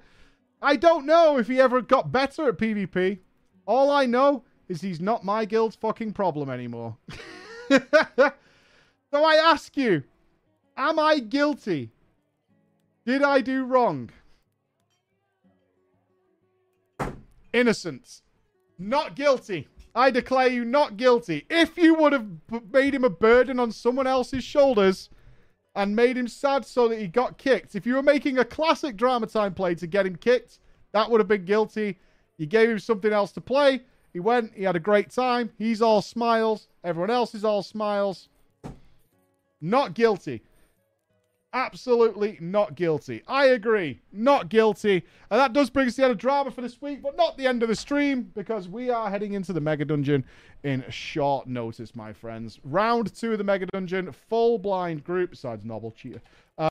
[0.60, 3.18] I don't know if he ever got better at PvP.
[3.66, 6.96] All I know is he's not my guild's fucking problem anymore.
[7.70, 8.32] so
[9.12, 10.02] I ask you,
[10.76, 11.90] am I guilty?
[13.04, 14.10] Did I do wrong?
[17.52, 18.22] Innocent.
[18.78, 19.68] Not guilty.
[19.96, 21.46] I declare you not guilty.
[21.48, 22.26] If you would have
[22.70, 25.08] made him a burden on someone else's shoulders
[25.74, 28.96] and made him sad so that he got kicked, if you were making a classic
[28.96, 30.58] drama time play to get him kicked,
[30.92, 31.98] that would have been guilty.
[32.36, 33.80] You gave him something else to play.
[34.12, 35.50] He went, he had a great time.
[35.56, 36.68] He's all smiles.
[36.84, 38.28] Everyone else is all smiles.
[39.62, 40.42] Not guilty.
[41.56, 43.22] Absolutely not guilty.
[43.26, 43.98] I agree.
[44.12, 45.02] Not guilty.
[45.30, 47.38] And that does bring us to the end of drama for this week, but not
[47.38, 50.22] the end of the stream because we are heading into the Mega Dungeon
[50.64, 52.60] in short notice, my friends.
[52.62, 56.20] Round two of the Mega Dungeon, full blind group, besides Noble Cheater.